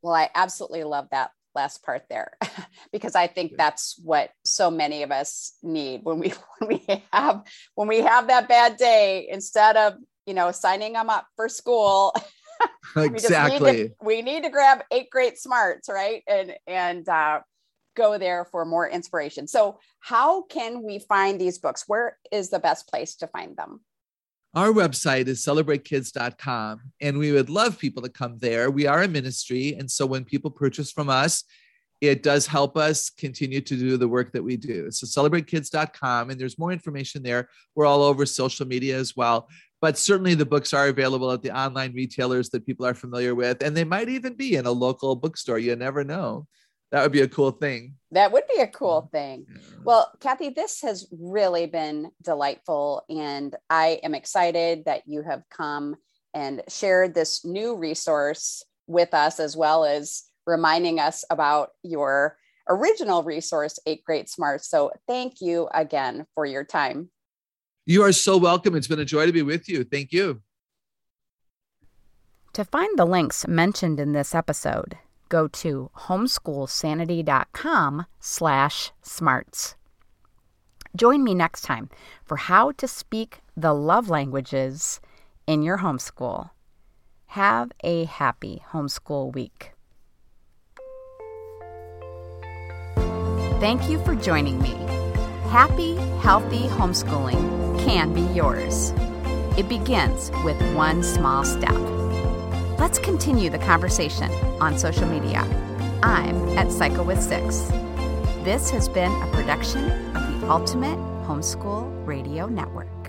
Well, 0.02 0.14
I 0.14 0.30
absolutely 0.34 0.84
love 0.84 1.08
that 1.12 1.30
last 1.54 1.82
part 1.84 2.02
there 2.08 2.32
because 2.92 3.14
i 3.14 3.26
think 3.26 3.56
that's 3.56 3.98
what 4.02 4.30
so 4.44 4.70
many 4.70 5.02
of 5.02 5.10
us 5.10 5.52
need 5.62 6.00
when 6.02 6.18
we 6.18 6.32
when 6.58 6.68
we 6.68 7.04
have 7.12 7.42
when 7.74 7.88
we 7.88 8.00
have 8.00 8.28
that 8.28 8.48
bad 8.48 8.76
day 8.76 9.28
instead 9.30 9.76
of 9.76 9.94
you 10.26 10.34
know 10.34 10.50
signing 10.50 10.92
them 10.94 11.10
up 11.10 11.26
for 11.36 11.48
school 11.48 12.14
exactly 12.96 13.60
we, 13.60 13.72
need 13.72 13.88
to, 13.88 13.94
we 14.02 14.22
need 14.22 14.44
to 14.44 14.50
grab 14.50 14.82
eight 14.90 15.10
great 15.10 15.38
smarts 15.38 15.88
right 15.88 16.22
and 16.26 16.54
and 16.66 17.08
uh 17.08 17.40
go 17.96 18.18
there 18.18 18.44
for 18.44 18.64
more 18.64 18.88
inspiration. 18.88 19.46
So, 19.46 19.78
how 20.00 20.42
can 20.42 20.82
we 20.82 20.98
find 20.98 21.40
these 21.40 21.58
books? 21.58 21.84
Where 21.86 22.18
is 22.32 22.50
the 22.50 22.58
best 22.58 22.88
place 22.88 23.16
to 23.16 23.26
find 23.26 23.56
them? 23.56 23.80
Our 24.52 24.70
website 24.70 25.28
is 25.28 25.44
celebratekids.com, 25.44 26.80
and 27.00 27.18
we 27.18 27.30
would 27.30 27.48
love 27.48 27.78
people 27.78 28.02
to 28.02 28.08
come 28.08 28.36
there. 28.38 28.68
We 28.68 28.84
are 28.84 29.02
a 29.02 29.08
ministry. 29.08 29.76
And 29.78 29.88
so 29.88 30.06
when 30.06 30.24
people 30.24 30.50
purchase 30.50 30.90
from 30.90 31.08
us, 31.08 31.44
it 32.00 32.24
does 32.24 32.48
help 32.48 32.76
us 32.76 33.10
continue 33.10 33.60
to 33.60 33.76
do 33.76 33.96
the 33.96 34.08
work 34.08 34.32
that 34.32 34.42
we 34.42 34.56
do. 34.56 34.90
So 34.90 35.06
celebratekids.com, 35.06 36.30
and 36.30 36.40
there's 36.40 36.58
more 36.58 36.72
information 36.72 37.22
there. 37.22 37.48
We're 37.76 37.86
all 37.86 38.02
over 38.02 38.26
social 38.26 38.66
media 38.66 38.98
as 38.98 39.14
well. 39.14 39.48
But 39.80 39.96
certainly 39.96 40.34
the 40.34 40.46
books 40.46 40.74
are 40.74 40.88
available 40.88 41.30
at 41.30 41.42
the 41.42 41.56
online 41.56 41.94
retailers 41.94 42.50
that 42.50 42.66
people 42.66 42.86
are 42.86 42.94
familiar 42.94 43.36
with, 43.36 43.62
and 43.62 43.76
they 43.76 43.84
might 43.84 44.08
even 44.08 44.34
be 44.34 44.56
in 44.56 44.66
a 44.66 44.72
local 44.72 45.14
bookstore. 45.14 45.58
You 45.60 45.76
never 45.76 46.02
know. 46.02 46.48
That 46.90 47.02
would 47.02 47.12
be 47.12 47.20
a 47.20 47.28
cool 47.28 47.52
thing. 47.52 47.94
That 48.10 48.32
would 48.32 48.44
be 48.52 48.60
a 48.60 48.66
cool 48.66 49.08
thing. 49.12 49.46
Yeah. 49.48 49.58
Well, 49.84 50.12
Kathy, 50.20 50.48
this 50.48 50.82
has 50.82 51.06
really 51.12 51.66
been 51.66 52.10
delightful. 52.22 53.04
And 53.08 53.54
I 53.68 54.00
am 54.02 54.14
excited 54.14 54.84
that 54.86 55.02
you 55.06 55.22
have 55.22 55.44
come 55.50 55.96
and 56.34 56.62
shared 56.68 57.14
this 57.14 57.44
new 57.44 57.76
resource 57.76 58.64
with 58.86 59.14
us, 59.14 59.38
as 59.38 59.56
well 59.56 59.84
as 59.84 60.24
reminding 60.46 60.98
us 60.98 61.24
about 61.30 61.70
your 61.84 62.36
original 62.68 63.22
resource, 63.22 63.78
Eight 63.86 64.04
Great 64.04 64.28
Smarts. 64.28 64.68
So 64.68 64.90
thank 65.06 65.40
you 65.40 65.68
again 65.72 66.26
for 66.34 66.44
your 66.44 66.64
time. 66.64 67.10
You 67.86 68.02
are 68.02 68.12
so 68.12 68.36
welcome. 68.36 68.74
It's 68.74 68.88
been 68.88 69.00
a 69.00 69.04
joy 69.04 69.26
to 69.26 69.32
be 69.32 69.42
with 69.42 69.68
you. 69.68 69.84
Thank 69.84 70.12
you. 70.12 70.42
To 72.54 72.64
find 72.64 72.98
the 72.98 73.04
links 73.04 73.46
mentioned 73.46 74.00
in 74.00 74.12
this 74.12 74.34
episode, 74.34 74.98
go 75.30 75.48
to 75.48 75.90
homeschoolsanity.com 75.96 78.04
slash 78.20 78.92
smarts. 79.00 79.76
Join 80.94 81.24
me 81.24 81.34
next 81.34 81.62
time 81.62 81.88
for 82.22 82.36
how 82.36 82.72
to 82.72 82.86
speak 82.86 83.38
the 83.56 83.72
love 83.72 84.10
languages 84.10 85.00
in 85.46 85.62
your 85.62 85.78
homeschool. 85.78 86.50
Have 87.28 87.72
a 87.82 88.04
happy 88.04 88.62
homeschool 88.72 89.34
week. 89.34 89.72
Thank 93.60 93.88
you 93.88 93.98
for 94.04 94.14
joining 94.14 94.60
me. 94.60 94.74
Happy, 95.48 95.94
healthy 96.22 96.68
homeschooling 96.68 97.82
can 97.84 98.12
be 98.12 98.22
yours. 98.34 98.92
It 99.56 99.68
begins 99.68 100.30
with 100.44 100.60
one 100.74 101.02
small 101.02 101.44
step. 101.44 101.99
Let's 102.80 102.98
continue 102.98 103.50
the 103.50 103.58
conversation 103.58 104.32
on 104.58 104.78
social 104.78 105.06
media. 105.06 105.40
I'm 106.02 106.56
at 106.56 106.72
Psycho 106.72 107.02
with 107.02 107.20
Six. 107.20 107.58
This 108.42 108.70
has 108.70 108.88
been 108.88 109.12
a 109.20 109.26
production 109.34 109.90
of 110.16 110.40
the 110.40 110.50
Ultimate 110.50 110.96
Homeschool 111.26 112.06
Radio 112.06 112.46
Network. 112.46 112.99